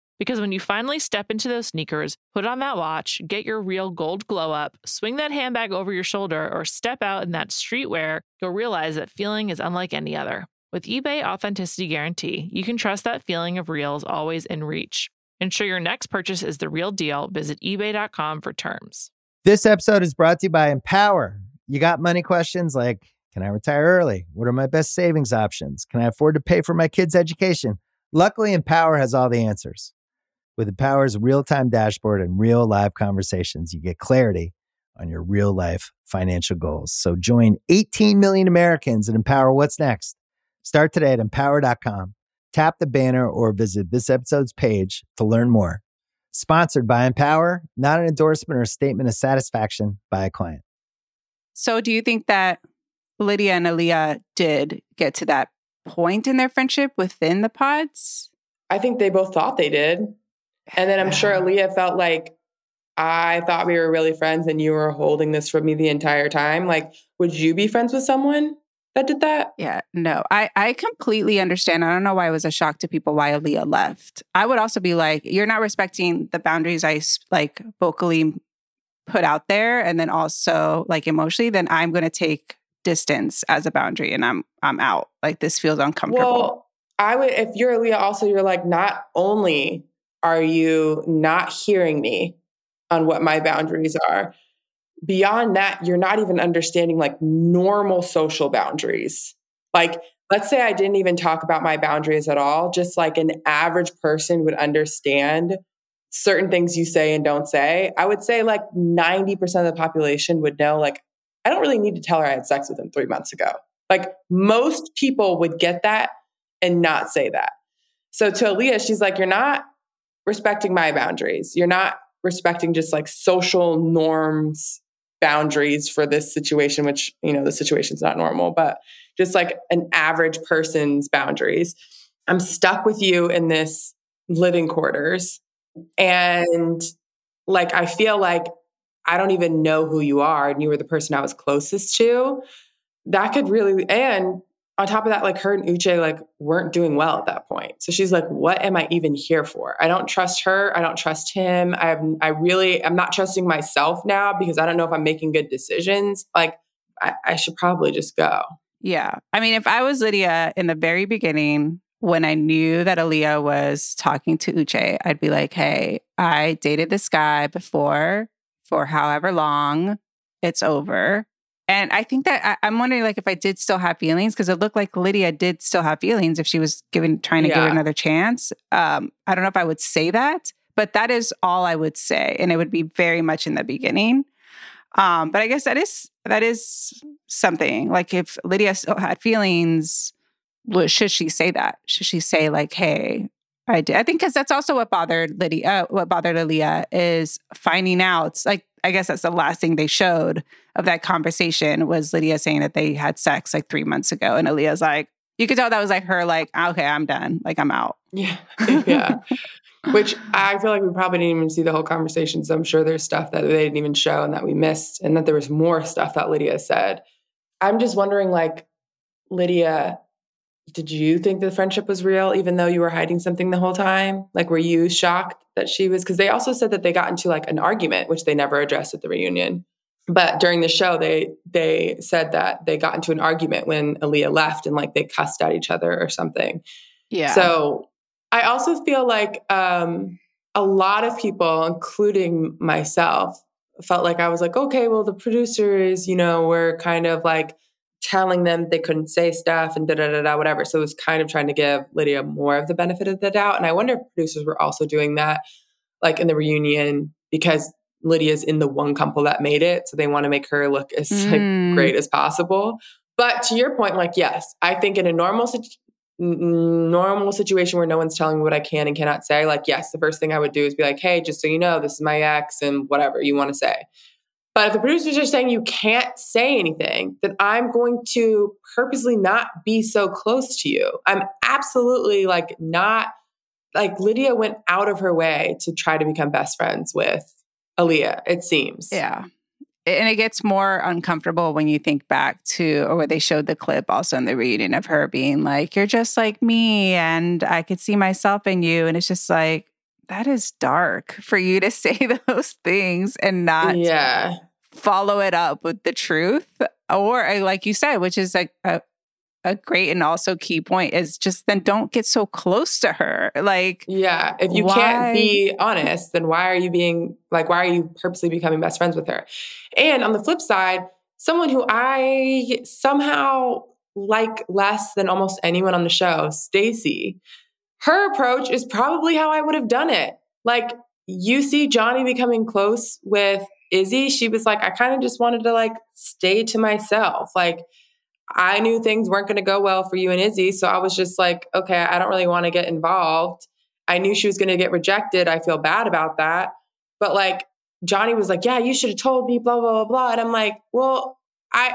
[0.21, 3.89] Because when you finally step into those sneakers, put on that watch, get your real
[3.89, 8.19] gold glow up, swing that handbag over your shoulder, or step out in that streetwear,
[8.39, 10.45] you'll realize that feeling is unlike any other.
[10.71, 15.09] With eBay Authenticity Guarantee, you can trust that feeling of real is always in reach.
[15.39, 17.27] Ensure your next purchase is the real deal.
[17.27, 19.09] Visit eBay.com for terms.
[19.43, 21.41] This episode is brought to you by Empower.
[21.67, 24.27] You got money questions like Can I retire early?
[24.33, 25.83] What are my best savings options?
[25.83, 27.79] Can I afford to pay for my kids' education?
[28.13, 29.93] Luckily, Empower has all the answers.
[30.57, 34.53] With Empower's real time dashboard and real live conversations, you get clarity
[34.99, 36.91] on your real life financial goals.
[36.91, 40.15] So join 18 million Americans and empower what's next.
[40.63, 42.13] Start today at empower.com.
[42.53, 45.81] Tap the banner or visit this episode's page to learn more.
[46.33, 50.61] Sponsored by Empower, not an endorsement or a statement of satisfaction by a client.
[51.53, 52.59] So do you think that
[53.19, 55.49] Lydia and Aaliyah did get to that
[55.85, 58.29] point in their friendship within the pods?
[58.69, 60.13] I think they both thought they did.
[60.75, 62.35] And then I'm sure Aaliyah felt like,
[62.97, 66.29] I thought we were really friends and you were holding this from me the entire
[66.29, 66.67] time.
[66.67, 68.57] Like, would you be friends with someone?
[68.95, 69.53] that did that?
[69.57, 71.85] Yeah, no, I, I completely understand.
[71.85, 74.23] I don't know why it was a shock to people why Aaliyah left.
[74.35, 78.33] I would also be like, you're not respecting the boundaries I like vocally
[79.07, 81.49] put out there, and then also like emotionally.
[81.49, 85.09] Then I'm going to take distance as a boundary, and I'm I'm out.
[85.23, 86.31] Like this feels uncomfortable.
[86.31, 86.67] Well,
[86.99, 87.97] I would if you're Aaliyah.
[87.97, 89.85] Also, you're like, not only
[90.23, 92.35] are you not hearing me
[92.89, 94.33] on what my boundaries are,
[95.05, 99.35] beyond that, you're not even understanding like normal social boundaries.
[99.73, 103.31] Like, let's say I didn't even talk about my boundaries at all, just like an
[103.45, 105.57] average person would understand
[106.11, 107.91] certain things you say and don't say.
[107.97, 111.01] I would say like 90% of the population would know, like,
[111.45, 113.51] I don't really need to tell her I had sex with him three months ago.
[113.89, 116.11] Like, most people would get that
[116.61, 117.53] and not say that.
[118.11, 119.63] So to Aaliyah, she's like, You're not
[120.25, 121.53] respecting my boundaries.
[121.55, 124.81] You're not respecting just like social norms
[125.19, 128.79] boundaries for this situation, which, you know, the situation's not normal, but
[129.17, 131.75] just like an average person's boundaries.
[132.27, 133.93] I'm stuck with you in this
[134.29, 135.39] living quarters.
[135.97, 136.81] And
[137.47, 138.45] like, I feel like
[139.07, 140.49] I don't even know who you are.
[140.49, 142.41] And you were the person I was closest to.
[143.05, 144.41] That could really, and
[144.77, 147.73] on top of that, like her and Uche like weren't doing well at that point.
[147.79, 149.75] So she's like, what am I even here for?
[149.81, 150.75] I don't trust her.
[150.75, 151.75] I don't trust him.
[151.77, 155.03] I have I really I'm not trusting myself now because I don't know if I'm
[155.03, 156.25] making good decisions.
[156.35, 156.57] Like
[157.01, 158.41] I, I should probably just go.
[158.81, 159.15] Yeah.
[159.33, 163.43] I mean, if I was Lydia in the very beginning, when I knew that Aaliyah
[163.43, 168.27] was talking to Uche, I'd be like, hey, I dated this guy before
[168.63, 169.99] for however long.
[170.41, 171.27] It's over.
[171.71, 174.49] And I think that I, am wondering, like, if I did still have feelings, because
[174.49, 177.55] it looked like Lydia did still have feelings if she was given trying to yeah.
[177.55, 178.51] give it another chance.
[178.73, 181.95] Um, I don't know if I would say that, but that is all I would
[181.95, 184.25] say, and it would be very much in the beginning.
[184.97, 187.89] Um, but I guess that is that is something.
[187.89, 190.11] Like, if Lydia still had feelings,
[190.87, 191.79] should she say that?
[191.85, 193.29] Should she say like, "Hey,
[193.69, 193.95] I did"?
[193.95, 195.69] I think because that's also what bothered Lydia.
[195.69, 199.87] Uh, what bothered Aaliyah is finding out, like I guess that's the last thing they
[199.87, 200.43] showed
[200.75, 204.35] of that conversation was Lydia saying that they had sex like three months ago.
[204.35, 207.41] And Aaliyah's like, you could tell that was like her, like, ah, okay, I'm done.
[207.43, 207.97] Like, I'm out.
[208.11, 208.37] Yeah.
[208.85, 209.19] yeah.
[209.91, 212.43] Which I feel like we probably didn't even see the whole conversation.
[212.43, 215.17] So I'm sure there's stuff that they didn't even show and that we missed, and
[215.17, 217.01] that there was more stuff that Lydia said.
[217.59, 218.67] I'm just wondering, like,
[219.31, 219.99] Lydia,
[220.71, 223.73] did you think the friendship was real, even though you were hiding something the whole
[223.73, 224.25] time?
[224.35, 226.03] Like, were you shocked that she was?
[226.03, 228.93] Because they also said that they got into like an argument, which they never addressed
[228.93, 229.65] at the reunion
[230.13, 234.33] but during the show they they said that they got into an argument when Aaliyah
[234.33, 236.61] left and like they cussed at each other or something.
[237.09, 237.33] Yeah.
[237.33, 237.89] So
[238.31, 240.19] I also feel like um
[240.55, 243.41] a lot of people, including myself,
[243.83, 247.55] felt like I was like, okay, well, the producers, you know, were kind of like
[248.01, 250.65] telling them they couldn't say stuff and da da da da, whatever.
[250.65, 253.31] So it was kind of trying to give Lydia more of the benefit of the
[253.31, 253.57] doubt.
[253.57, 255.41] And I wonder if producers were also doing that,
[256.01, 257.71] like in the reunion, because
[258.03, 259.87] Lydia's in the one couple that made it.
[259.87, 261.31] So they want to make her look as mm.
[261.31, 262.77] like, great as possible.
[263.17, 265.77] But to your point, like, yes, I think in a normal situation,
[266.19, 269.91] normal situation where no one's telling me what I can and cannot say, like, yes,
[269.91, 271.93] the first thing I would do is be like, hey, just so you know, this
[271.93, 273.83] is my ex and whatever you want to say.
[274.53, 279.15] But if the producers are saying you can't say anything, then I'm going to purposely
[279.15, 280.99] not be so close to you.
[281.07, 283.07] I'm absolutely like not
[283.73, 287.23] like Lydia went out of her way to try to become best friends with
[287.77, 288.89] Aaliyah, it seems.
[288.91, 289.25] Yeah.
[289.87, 293.55] And it gets more uncomfortable when you think back to, or where they showed the
[293.55, 297.63] clip also in the reading of her being like, You're just like me, and I
[297.63, 298.85] could see myself in you.
[298.85, 299.65] And it's just like,
[300.07, 304.35] that is dark for you to say those things and not yeah.
[304.71, 306.61] follow it up with the truth.
[306.89, 308.81] Or, like you said, which is like a,
[309.43, 313.31] a great and also key point is just then don't get so close to her.
[313.35, 314.75] Like, yeah, if you why?
[314.75, 318.77] can't be honest, then why are you being like, why are you purposely becoming best
[318.77, 319.25] friends with her?
[319.75, 320.81] And on the flip side,
[321.17, 323.63] someone who I somehow
[323.95, 327.19] like less than almost anyone on the show, Stacy,
[327.81, 330.15] her approach is probably how I would have done it.
[330.45, 330.71] Like,
[331.07, 335.43] you see Johnny becoming close with Izzy, she was like, I kind of just wanted
[335.43, 337.31] to like stay to myself.
[337.35, 337.63] Like,
[338.35, 340.51] I knew things weren't going to go well for you and Izzy.
[340.51, 343.47] So I was just like, okay, I don't really want to get involved.
[343.87, 345.27] I knew she was going to get rejected.
[345.27, 346.49] I feel bad about that.
[346.99, 347.45] But like,
[347.83, 350.11] Johnny was like, yeah, you should have told me, blah, blah, blah, blah.
[350.11, 351.17] And I'm like, well,
[351.53, 351.73] I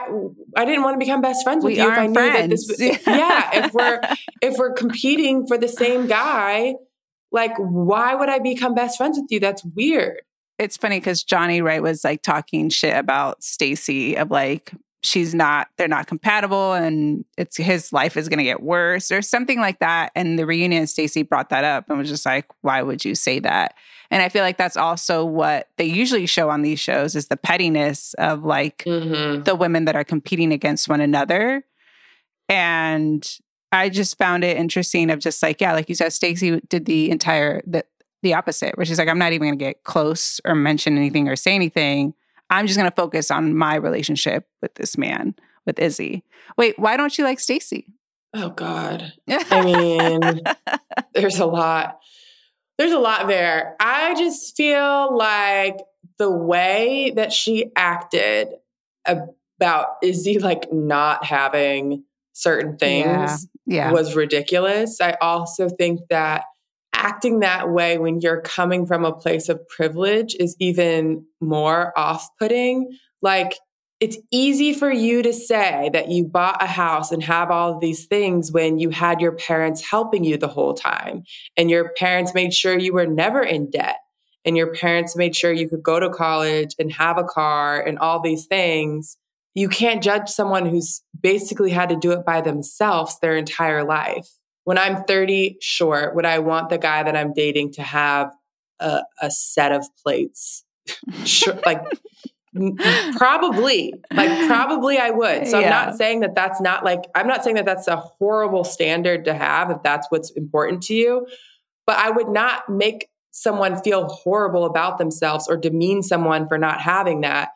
[0.57, 2.67] I didn't want to become best friends with we you if I knew friends.
[2.67, 4.01] that this yeah, if we're
[4.41, 6.75] if we're competing for the same guy,
[7.31, 9.39] like why would I become best friends with you?
[9.39, 10.23] That's weird.
[10.59, 14.73] It's funny because Johnny Wright was like talking shit about Stacy of like
[15.07, 19.23] she's not they're not compatible and it's his life is going to get worse or
[19.23, 22.83] something like that and the reunion Stacy brought that up and was just like why
[22.83, 23.75] would you say that
[24.11, 27.37] and I feel like that's also what they usually show on these shows is the
[27.37, 29.45] pettiness of like Mhm.
[29.45, 31.65] the women that are competing against one another.
[32.49, 33.29] And
[33.73, 37.11] I just found it interesting of just like, yeah, like you said, stacy did the
[37.11, 37.85] entire the
[38.23, 41.37] the opposite, where she's like, I'm not even gonna get close or mention anything or
[41.37, 42.15] say anything.
[42.51, 46.25] I'm just gonna focus on my relationship with this man, with Izzy.
[46.57, 47.87] Wait, why don't you like Stacy?
[48.35, 49.13] Oh God.
[49.29, 50.43] I mean,
[51.15, 51.99] there's a lot.
[52.79, 53.75] There's a lot there.
[53.81, 55.79] I just feel like
[56.19, 58.49] the way that she acted
[59.07, 63.87] about Izzy like not having certain things Yeah.
[63.87, 63.93] yeah.
[63.93, 65.01] was ridiculous.
[65.01, 66.43] I also think that
[66.97, 72.29] acting that way when you're coming from a place of privilege is even more off
[72.39, 72.91] putting.
[73.23, 73.55] Like,
[74.01, 77.81] it's easy for you to say that you bought a house and have all of
[77.81, 81.23] these things when you had your parents helping you the whole time,
[81.57, 83.97] and your parents made sure you were never in debt,
[84.45, 87.99] and your parents made sure you could go to college and have a car and
[87.99, 89.17] all these things
[89.57, 94.29] you can't judge someone who's basically had to do it by themselves their entire life.
[94.67, 98.33] When I'm 30, sure, would I want the guy that I'm dating to have
[98.81, 100.65] a, a set of plates?
[101.25, 101.81] sure, like
[103.13, 105.47] probably, like probably I would.
[105.47, 105.71] So I'm Yeah.
[105.71, 109.35] not saying that that's not like I'm not saying that that's a horrible standard to
[109.35, 111.29] have if that's what's important to you,
[111.87, 116.81] but I would not make someone feel horrible about themselves or demean someone for not
[116.81, 117.51] having that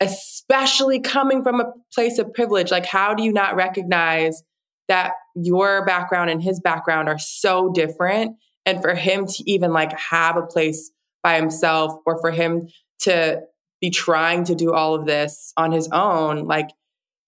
[0.00, 2.70] especially coming from a place of privilege.
[2.70, 4.42] Like, how do you not recognize
[4.88, 8.36] that your background and his background are so different?
[8.66, 10.90] And for him to even like have a place
[11.22, 12.68] by himself or for him
[13.00, 13.42] to
[13.80, 16.68] be trying to do all of this on his own, like,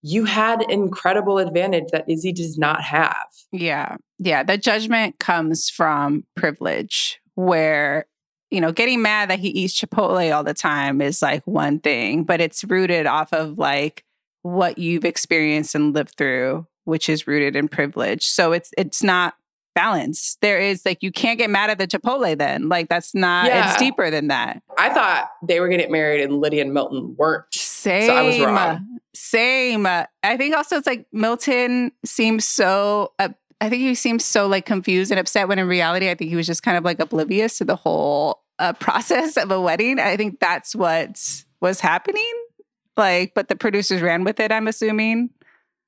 [0.02, 3.26] you had incredible advantage that Izzy does not have.
[3.50, 3.96] Yeah.
[4.20, 4.44] Yeah.
[4.44, 8.06] The judgment comes from privilege, where,
[8.50, 12.22] you know, getting mad that he eats Chipotle all the time is like one thing,
[12.22, 14.04] but it's rooted off of like
[14.42, 18.26] what you've experienced and lived through, which is rooted in privilege.
[18.26, 19.34] So it's it's not
[19.74, 20.40] balanced.
[20.40, 22.68] There is like you can't get mad at the Chipotle then.
[22.70, 23.68] Like that's not Yeah.
[23.70, 24.62] it's deeper than that.
[24.78, 27.44] I thought they were going to get married and Lydia and Milton weren't.
[27.52, 28.06] Same.
[28.06, 28.98] So I was wrong.
[29.14, 29.86] Same.
[29.86, 30.06] I
[30.38, 33.12] think also it's like Milton seems so.
[33.18, 33.28] Uh,
[33.60, 36.36] I think he seems so like confused and upset when in reality, I think he
[36.36, 39.98] was just kind of like oblivious to the whole uh, process of a wedding.
[39.98, 41.18] I think that's what
[41.60, 42.32] was happening.
[42.96, 44.50] Like, but the producers ran with it.
[44.52, 45.30] I'm assuming.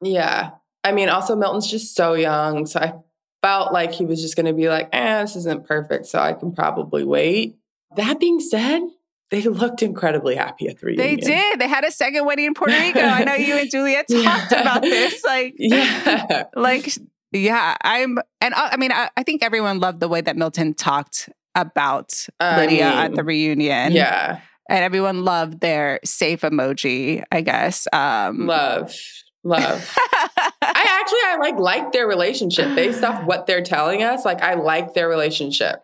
[0.03, 0.51] Yeah.
[0.89, 2.67] I mean, also Milton's just so young.
[2.67, 2.95] So I
[3.43, 6.07] felt like he was just going to be like, eh, this isn't perfect.
[6.07, 7.57] So I can probably wait.
[7.97, 8.81] That being said,
[9.31, 11.61] they looked incredibly happy at the They did.
[11.61, 13.01] They had a second wedding in Puerto Rico.
[13.01, 14.61] I know you and Juliet talked Yeah.
[14.63, 15.23] about this.
[15.25, 16.45] Like, Yeah.
[16.57, 16.91] like
[17.31, 20.73] yeah i'm and i, I mean I, I think everyone loved the way that milton
[20.73, 24.41] talked about I lydia at the reunion yeah.
[24.71, 28.97] and everyone loved their safe emoji i guess um Love.
[29.45, 29.95] Love.
[31.09, 34.25] I actually I like like their relationship based off what they're telling us.
[34.25, 35.83] Like I like their relationship.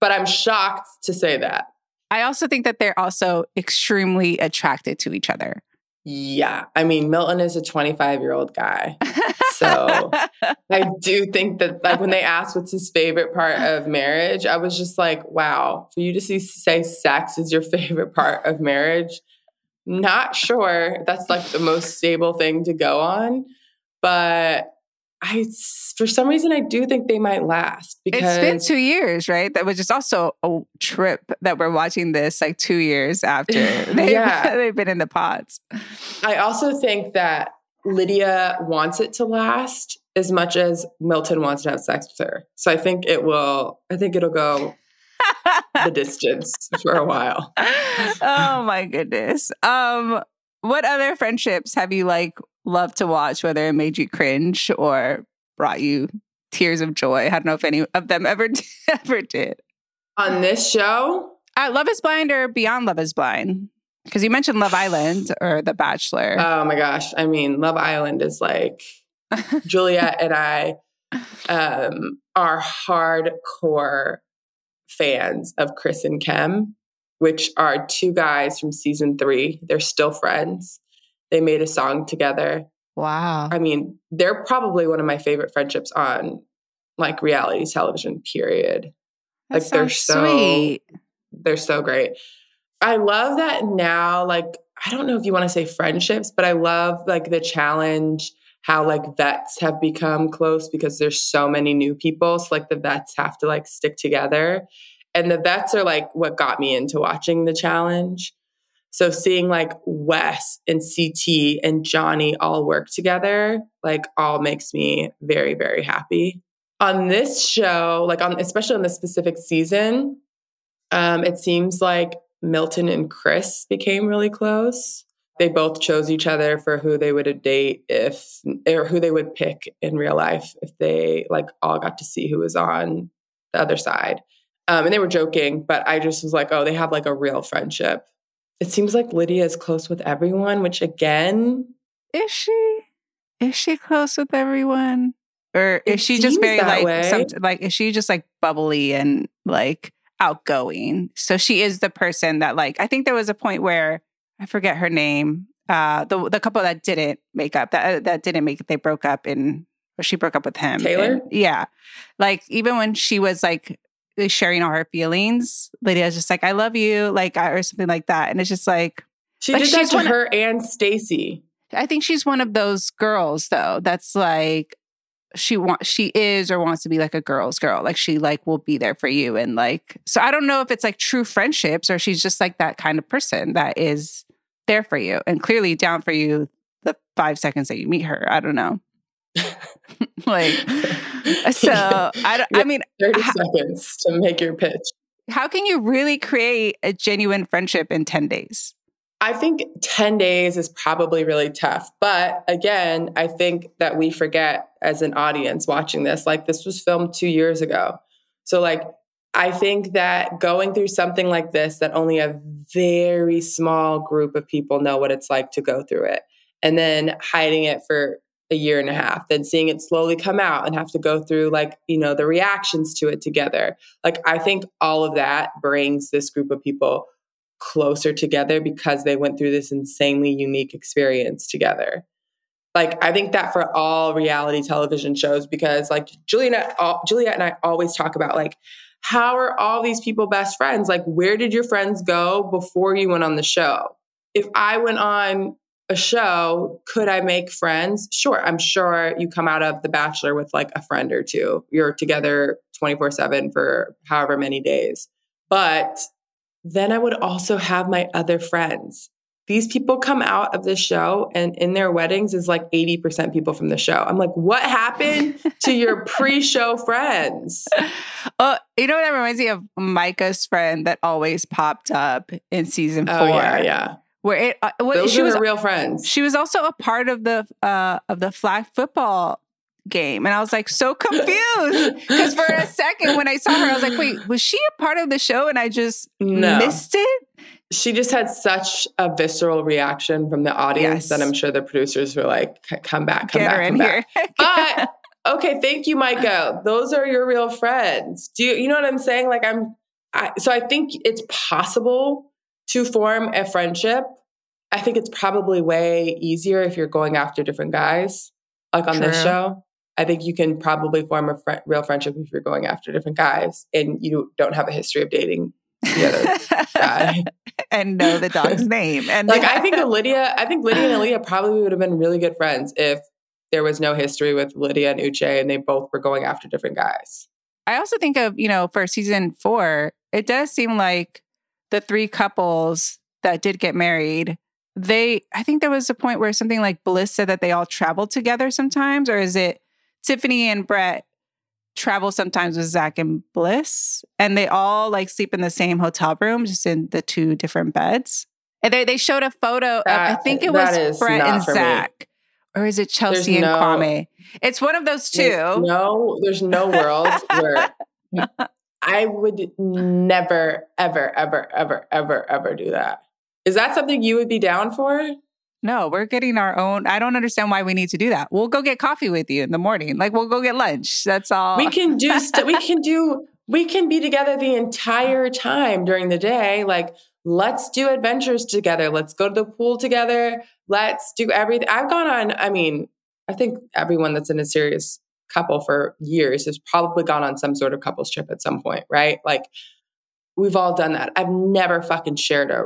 [0.00, 1.66] But I'm shocked to say that.
[2.10, 5.62] I also think that they're also extremely attracted to each other
[6.04, 6.66] Yeah.
[6.76, 8.96] I mean, Milton is a 25 year old guy.
[9.52, 10.10] So
[10.70, 14.58] I do think that like when they asked what's his favorite part of marriage, I
[14.58, 18.60] was just like, wow, for you to see say sex is your favorite part of
[18.60, 19.20] marriage.
[19.86, 23.46] Not sure that's like the most stable thing to go on,
[24.06, 24.72] but
[25.20, 25.44] I
[25.96, 29.52] for some reason I do think they might last because it's been two years right
[29.54, 33.52] that was just also a trip that we're watching this like two years after
[33.94, 34.54] they've, Yeah.
[34.56, 35.60] they've been in the pods
[36.22, 37.50] I also think that
[37.84, 42.44] Lydia wants it to last as much as Milton wants to have sex with her.
[42.54, 44.76] So I think it will I think it'll go
[45.84, 47.52] the distance for a while.
[47.56, 49.50] oh my goodness.
[49.62, 50.22] Um,
[50.60, 52.34] what other friendships have you like
[52.66, 55.24] loved to watch, whether it made you cringe or
[55.56, 56.08] brought you
[56.52, 57.26] tears of joy?
[57.26, 58.48] I don't know if any of them ever
[58.92, 59.60] ever did.
[60.18, 63.68] On this show, Uh, Love is Blind or Beyond Love is Blind?
[64.04, 66.36] Because you mentioned Love Island or The Bachelor.
[66.38, 68.82] oh my gosh, I mean, Love Island is like
[69.66, 70.76] Juliet and I
[71.48, 74.16] um, are hardcore
[74.88, 76.74] fans of Chris and Kem,
[77.18, 79.60] which are two guys from season three.
[79.62, 80.80] They're still friends.
[81.30, 82.66] They made a song together.
[82.94, 83.48] wow.
[83.50, 86.42] I mean, they're probably one of my favorite friendships on
[86.98, 88.92] like reality television, period.
[89.50, 90.82] That like, they're so- sweet.
[91.32, 92.12] They're so great.
[92.80, 96.44] I love that now, like, I don't know if you want to say friendships, but
[96.44, 101.72] I love like the challenge how like vets have become close because there's so many
[101.72, 102.38] new people.
[102.38, 104.66] So like the vets have to like stick together.
[105.14, 108.34] And the vets are like what got me into watching the challenge.
[108.90, 115.10] So seeing like Wes and CT and Johnny all work together, like all makes me
[115.20, 116.42] very, very happy.
[116.80, 120.18] On this show, like on especially on this specific season,
[120.92, 125.04] um, it seems like Milton and Chris became really close.
[125.38, 129.34] They both chose each other for who they would date if or who they would
[129.34, 133.10] pick in real life if they like all got to see who was on
[133.52, 134.22] the other side.
[134.68, 137.14] Um, and they were joking but i just was like oh they have like a
[137.14, 138.04] real friendship
[138.60, 141.66] it seems like lydia is close with everyone which again
[142.12, 142.80] is she
[143.40, 145.14] is she close with everyone
[145.54, 149.92] or is she just very like some, like is she just like bubbly and like
[150.20, 154.02] outgoing so she is the person that like i think there was a point where
[154.38, 155.46] I forget her name.
[155.68, 159.04] Uh, the the couple that didn't make up that that didn't make it, they broke
[159.04, 159.66] up and
[159.98, 160.80] or she broke up with him.
[160.80, 161.64] Taylor, and, yeah.
[162.18, 163.80] Like even when she was like
[164.28, 168.06] sharing all her feelings, Lydia's just like, "I love you," like uh, or something like
[168.06, 169.04] that, and it's just like
[169.40, 171.42] she did that to her of, and Stacy.
[171.72, 173.80] I think she's one of those girls though.
[173.82, 174.76] That's like
[175.34, 178.46] she wants she is or wants to be like a girl's girl like she like
[178.46, 181.24] will be there for you and like so i don't know if it's like true
[181.24, 184.24] friendships or she's just like that kind of person that is
[184.66, 186.48] there for you and clearly down for you
[186.86, 188.26] the five seconds that you meet her.
[188.30, 188.80] I don't know.
[190.26, 190.52] like,
[191.52, 194.82] so I, I mean, 30 how, seconds to make your pitch.
[195.30, 198.74] How can you really create a genuine friendship in 10 days?
[199.20, 201.90] I think 10 days is probably really tough.
[202.00, 206.80] But again, I think that we forget as an audience watching this, like this was
[206.80, 207.98] filmed two years ago.
[208.44, 208.82] So, like,
[209.32, 212.40] I think that going through something like this, that only a
[212.72, 216.22] very small group of people know what it's like to go through it,
[216.62, 218.18] and then hiding it for
[218.50, 221.22] a year and a half, then seeing it slowly come out and have to go
[221.22, 223.76] through like, you know, the reactions to it together.
[224.04, 227.06] Like, I think all of that brings this group of people
[227.58, 232.04] closer together because they went through this insanely unique experience together.
[232.74, 237.42] Like, I think that for all reality television shows, because like Juliet, uh, Juliet and
[237.42, 238.56] I always talk about like,
[239.00, 240.88] how are all these people best friends?
[240.88, 243.96] Like, where did your friends go before you went on the show?
[244.34, 245.56] If I went on
[245.88, 248.08] a show, could I make friends?
[248.12, 248.44] Sure.
[248.44, 251.64] I'm sure you come out of The Bachelor with like a friend or two.
[251.70, 255.08] You're together 24 7 for however many days.
[255.48, 255.98] But
[256.64, 259.10] then I would also have my other friends
[259.46, 263.54] these people come out of the show and in their weddings is like 80% people
[263.54, 264.04] from the show.
[264.06, 267.68] I'm like, what happened to your pre-show friends?
[268.40, 272.66] Oh, you know what that reminds me of Micah's friend that always popped up in
[272.66, 273.16] season four.
[273.16, 273.94] Oh, yeah, yeah.
[274.26, 276.04] Where it uh, Those she are was real friends.
[276.04, 279.40] She was also a part of the uh of the flag football
[279.88, 280.26] game.
[280.26, 283.74] And I was like so confused because for a second when I saw her, I
[283.74, 285.48] was like, wait, was she a part of the show?
[285.48, 286.58] And I just no.
[286.58, 287.28] missed it.
[287.70, 291.08] She just had such a visceral reaction from the audience yes.
[291.10, 294.34] that I'm sure the producers were like, come back, come Get back, come back.
[295.24, 296.62] but okay, thank you, Micah.
[296.64, 298.26] Those are your real friends.
[298.26, 299.28] Do you, you know what I'm saying?
[299.28, 299.76] Like I'm,
[300.12, 302.32] I, so I think it's possible
[302.68, 304.04] to form a friendship.
[304.72, 308.32] I think it's probably way easier if you're going after different guys,
[308.74, 309.06] like on True.
[309.06, 309.62] this show.
[309.96, 313.16] I think you can probably form a fr- real friendship if you're going after different
[313.16, 315.52] guys and you don't have a history of dating
[315.82, 317.24] the other guy.
[317.70, 319.08] and know the dog's name.
[319.08, 322.18] And like I think Lydia, I think Lydia and Aaliyah probably would have been really
[322.18, 323.00] good friends if
[323.52, 326.76] there was no history with Lydia and Uche and they both were going after different
[326.76, 327.28] guys.
[327.66, 331.22] I also think of, you know, for season four, it does seem like
[331.70, 334.38] the three couples that did get married,
[334.74, 337.66] they I think there was a point where something like Bliss said that they all
[337.66, 339.60] traveled together sometimes, or is it
[340.02, 341.06] Tiffany and Brett
[341.76, 346.16] travel sometimes with Zach and Bliss, and they all like sleep in the same hotel
[346.20, 348.26] room, just in the two different beds.
[348.62, 351.92] And they, they showed a photo that, of, I think it was Brett and Zach.
[352.00, 352.06] Me.
[352.62, 354.06] Or is it Chelsea there's and no, Kwame?
[354.42, 355.60] It's one of those two.
[355.60, 357.74] No, there's no world where
[358.86, 363.02] I would never, ever, ever, ever, ever, ever do that.
[363.44, 365.16] Is that something you would be down for?
[365.62, 366.86] No, we're getting our own.
[366.86, 368.28] I don't understand why we need to do that.
[368.30, 369.98] We'll go get coffee with you in the morning.
[369.98, 371.02] Like we'll go get lunch.
[371.04, 371.56] That's all.
[371.56, 376.08] We can do st- we can do we can be together the entire time during
[376.08, 376.64] the day.
[376.64, 378.88] Like let's do adventures together.
[378.88, 380.42] Let's go to the pool together.
[380.68, 381.68] Let's do everything.
[381.68, 382.88] I've gone on, I mean,
[383.28, 385.00] I think everyone that's in a serious
[385.32, 388.84] couple for years has probably gone on some sort of couples trip at some point,
[388.90, 389.18] right?
[389.24, 389.42] Like
[390.36, 391.12] we've all done that.
[391.16, 392.64] I've never fucking shared a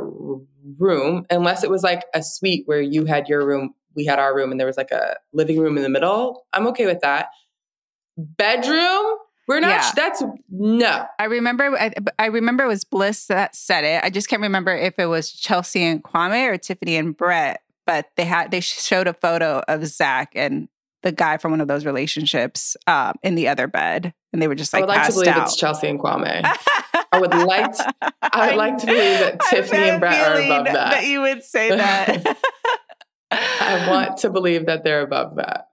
[0.79, 4.35] room unless it was like a suite where you had your room, we had our
[4.35, 6.47] room, and there was like a living room in the middle.
[6.53, 7.29] I'm okay with that.
[8.17, 9.17] Bedroom,
[9.49, 9.69] we're not.
[9.69, 9.91] Yeah.
[9.97, 11.07] That's no.
[11.19, 11.77] I remember.
[11.77, 14.05] I, I remember it was Bliss that said it.
[14.05, 17.63] I just can't remember if it was Chelsea and Kwame or Tiffany and Brett.
[17.87, 20.69] But they had they showed a photo of Zach and
[21.03, 24.55] the guy from one of those relationships um, in the other bed, and they were
[24.55, 24.83] just like.
[24.83, 25.43] I would like to believe out.
[25.43, 26.43] it's Chelsea and Kwame.
[27.13, 30.67] I would like to, I would like to believe that Tiffany and Brett are above
[30.67, 30.91] that.
[30.93, 32.39] That you would say that.
[33.31, 35.69] I want to believe that they're above that.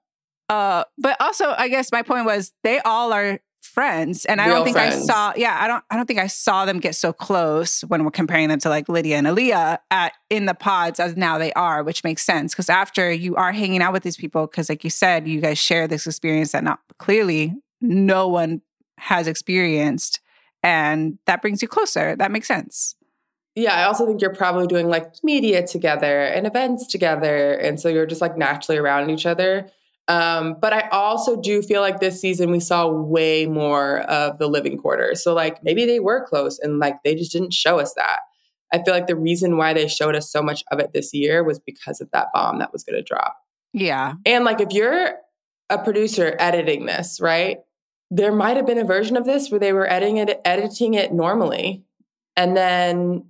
[0.49, 4.55] Uh, but also, I guess my point was they all are friends, and I don't
[4.55, 5.33] Real think I saw.
[5.35, 5.83] Yeah, I don't.
[5.89, 8.89] I don't think I saw them get so close when we're comparing them to like
[8.89, 12.69] Lydia and Aaliyah at in the pods as now they are, which makes sense because
[12.69, 15.87] after you are hanging out with these people, because like you said, you guys share
[15.87, 18.61] this experience that not clearly no one
[18.97, 20.19] has experienced,
[20.63, 22.15] and that brings you closer.
[22.15, 22.95] That makes sense.
[23.57, 27.53] Yeah, I also think you're probably doing like media together and events together.
[27.53, 29.67] And so you're just like naturally around each other.
[30.07, 34.47] Um, but I also do feel like this season we saw way more of the
[34.47, 35.21] living quarters.
[35.23, 38.19] So like maybe they were close and like they just didn't show us that.
[38.71, 41.43] I feel like the reason why they showed us so much of it this year
[41.43, 43.37] was because of that bomb that was going to drop.
[43.73, 45.15] Yeah, And like if you're
[45.69, 47.57] a producer editing this, right?
[48.09, 51.13] There might have been a version of this where they were editing it editing it
[51.13, 51.83] normally.
[52.35, 53.25] And then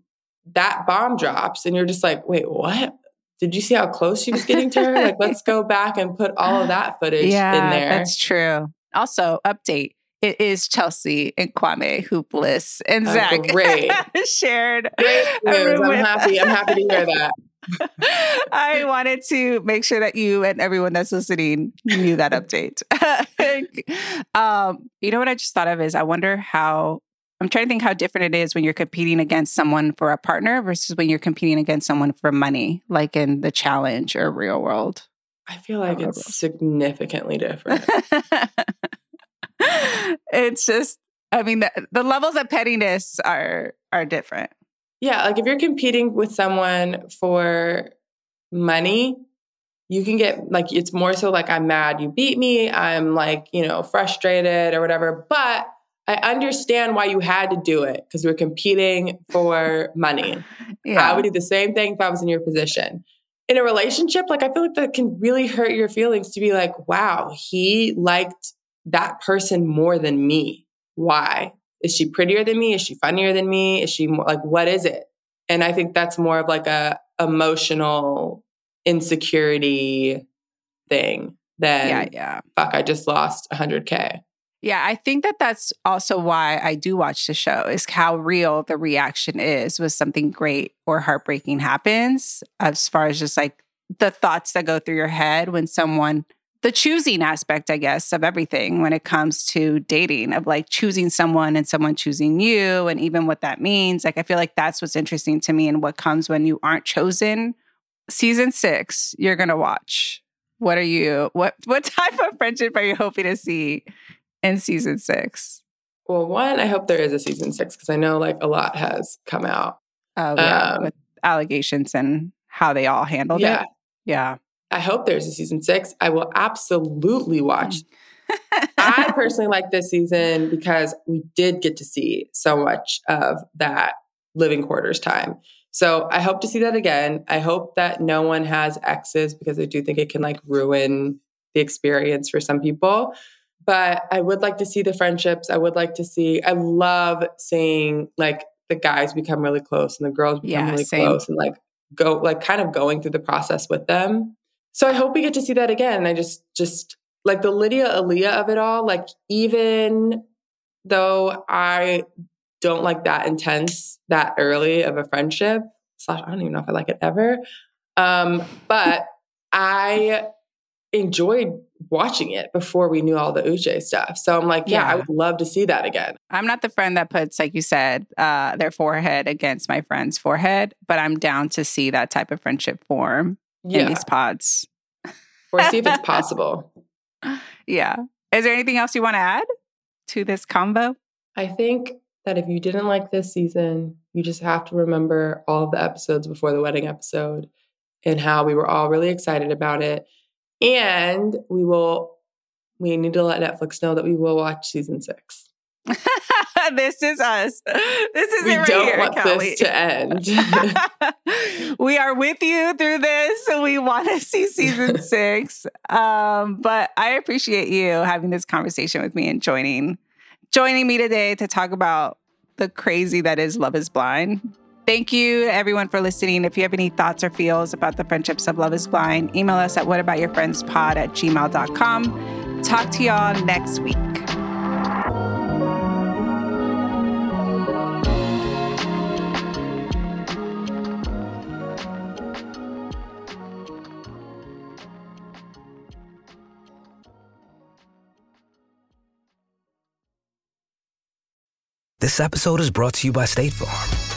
[0.54, 2.96] that bomb drops and you're just like, "Wait, what?
[3.40, 4.94] Did you see how close she was getting to her?
[4.94, 8.68] like let's go back and put all of that footage yeah, in there." that's true.
[8.94, 9.92] Also, update.
[10.24, 13.92] It is Chelsea and Kwame who Bliss and Oh, Zach great.
[14.26, 14.90] shared.
[14.98, 15.80] Great news.
[15.80, 16.42] I'm happy.
[16.42, 17.32] I'm happy to hear that.
[18.52, 22.82] I wanted to make sure that you and everyone that's listening knew that update.
[24.36, 27.02] um, you know what I just thought of is I wonder how
[27.40, 30.18] I'm trying to think how different it is when you're competing against someone for a
[30.18, 34.60] partner versus when you're competing against someone for money, like in the challenge or real
[34.62, 35.08] world.
[35.48, 37.86] I feel like it's significantly different.
[40.34, 41.00] it's just,
[41.32, 44.52] I mean, the, the levels of pettiness are are different.
[45.00, 47.92] Yeah, like if you're competing with someone for
[48.52, 49.16] money,
[49.90, 53.48] you can get like it's more so like I'm mad you beat me, I'm like,
[53.54, 55.68] you know, frustrated or whatever, but
[56.08, 60.44] I understand why you had to do it because we're competing for money.
[60.86, 61.02] yeah.
[61.02, 63.04] I would do the same thing if I was in your position.
[63.50, 66.54] In a relationship, like I feel like that can really hurt your feelings to be
[66.54, 68.54] like, wow, he liked
[68.86, 70.66] that person more than me.
[70.96, 71.54] Why?
[71.82, 72.74] Is she prettier than me?
[72.74, 73.84] Is she funnier than me?
[73.84, 75.04] Is she more like what is it?
[75.50, 78.44] And I think that's more of like a emotional
[78.86, 80.26] insecurity
[80.90, 82.40] thing than yeah, yeah.
[82.56, 84.22] fuck, I just lost 100K.
[84.68, 88.64] Yeah, I think that that's also why I do watch the show is how real
[88.64, 93.64] the reaction is when something great or heartbreaking happens, as far as just like
[93.98, 96.26] the thoughts that go through your head when someone,
[96.64, 101.10] the choosing aspect, I guess, of everything when it comes to dating, of like choosing
[101.10, 104.04] someone and someone choosing you, and even what that means.
[104.04, 106.84] Like, I feel like that's what's interesting to me and what comes when you aren't
[106.84, 107.56] chosen.
[108.10, 110.22] Season six, you're going to watch.
[110.60, 113.86] What are you, what, what type of friendship are you hoping to see?
[114.44, 115.64] In season six?
[116.08, 118.76] Well, one, I hope there is a season six because I know like a lot
[118.76, 119.80] has come out.
[120.16, 123.64] Oh, yeah, Um, with allegations and how they all handled Yeah.
[123.64, 123.68] it.
[124.06, 124.38] Yeah.
[124.72, 125.94] I hope there's a season six.
[126.02, 127.78] I will absolutely watch.
[128.78, 133.94] I personally like this season because we did get to see so much of that
[134.36, 135.38] living quarters time.
[135.72, 137.24] So I hope to see that again.
[137.28, 141.20] I hope that no one has exes because I do think it can like ruin
[141.54, 143.14] the experience for some people.
[143.68, 145.50] But I would like to see the friendships.
[145.50, 150.10] I would like to see, I love seeing like the guys become really close and
[150.10, 151.06] the girls become Yeah, really same.
[151.06, 151.56] close and like
[151.94, 154.38] go, like kind of going through the process with them.
[154.72, 156.08] So I hope we get to see that again.
[156.08, 156.96] I just, just
[157.26, 160.24] like the Lydia Aaliyah of it all, like even
[160.86, 162.04] though I
[162.62, 165.62] don't like that intense that early of a friendship,
[165.98, 167.40] slash, I don't even know if I like it ever.
[167.98, 169.06] Um, but
[169.52, 170.28] I
[170.94, 171.60] enjoyed
[171.90, 174.18] watching it before we knew all the Uche stuff.
[174.18, 176.16] So I'm like, yeah, I would love to see that again.
[176.30, 180.18] I'm not the friend that puts, like you said, uh, their forehead against my friend's
[180.18, 184.68] forehead, but I'm down to see that type of friendship form in these pods.
[185.52, 186.72] Or see if it's possible.
[187.66, 187.96] Yeah.
[188.32, 189.46] Is there anything else you want to add
[190.10, 190.96] to this combo?
[191.36, 191.94] I think
[192.26, 195.82] that if you didn't like this season, you just have to remember all of the
[195.82, 197.48] episodes before the wedding episode
[198.04, 200.06] and how we were all really excited about it.
[200.62, 202.16] And we will,
[202.80, 205.46] we need to let Netflix know that we will watch season six.
[206.76, 207.62] this is us.
[207.66, 209.50] This is we it right don't here, want Callie.
[209.52, 211.76] this to end.
[211.80, 213.46] we are with you through this.
[213.46, 215.66] So we want to see season six.
[215.90, 219.98] Um, but I appreciate you having this conversation with me and joining
[220.52, 222.18] joining me today to talk about
[222.58, 224.42] the crazy that is Love is Blind.
[224.88, 226.46] Thank you everyone for listening.
[226.46, 229.58] If you have any thoughts or feels about the friendships of Love is Blind, email
[229.58, 232.62] us at whataboutyourfriendspod at gmail.com.
[232.64, 233.98] Talk to y'all next week.
[252.00, 254.17] This episode is brought to you by State Farm.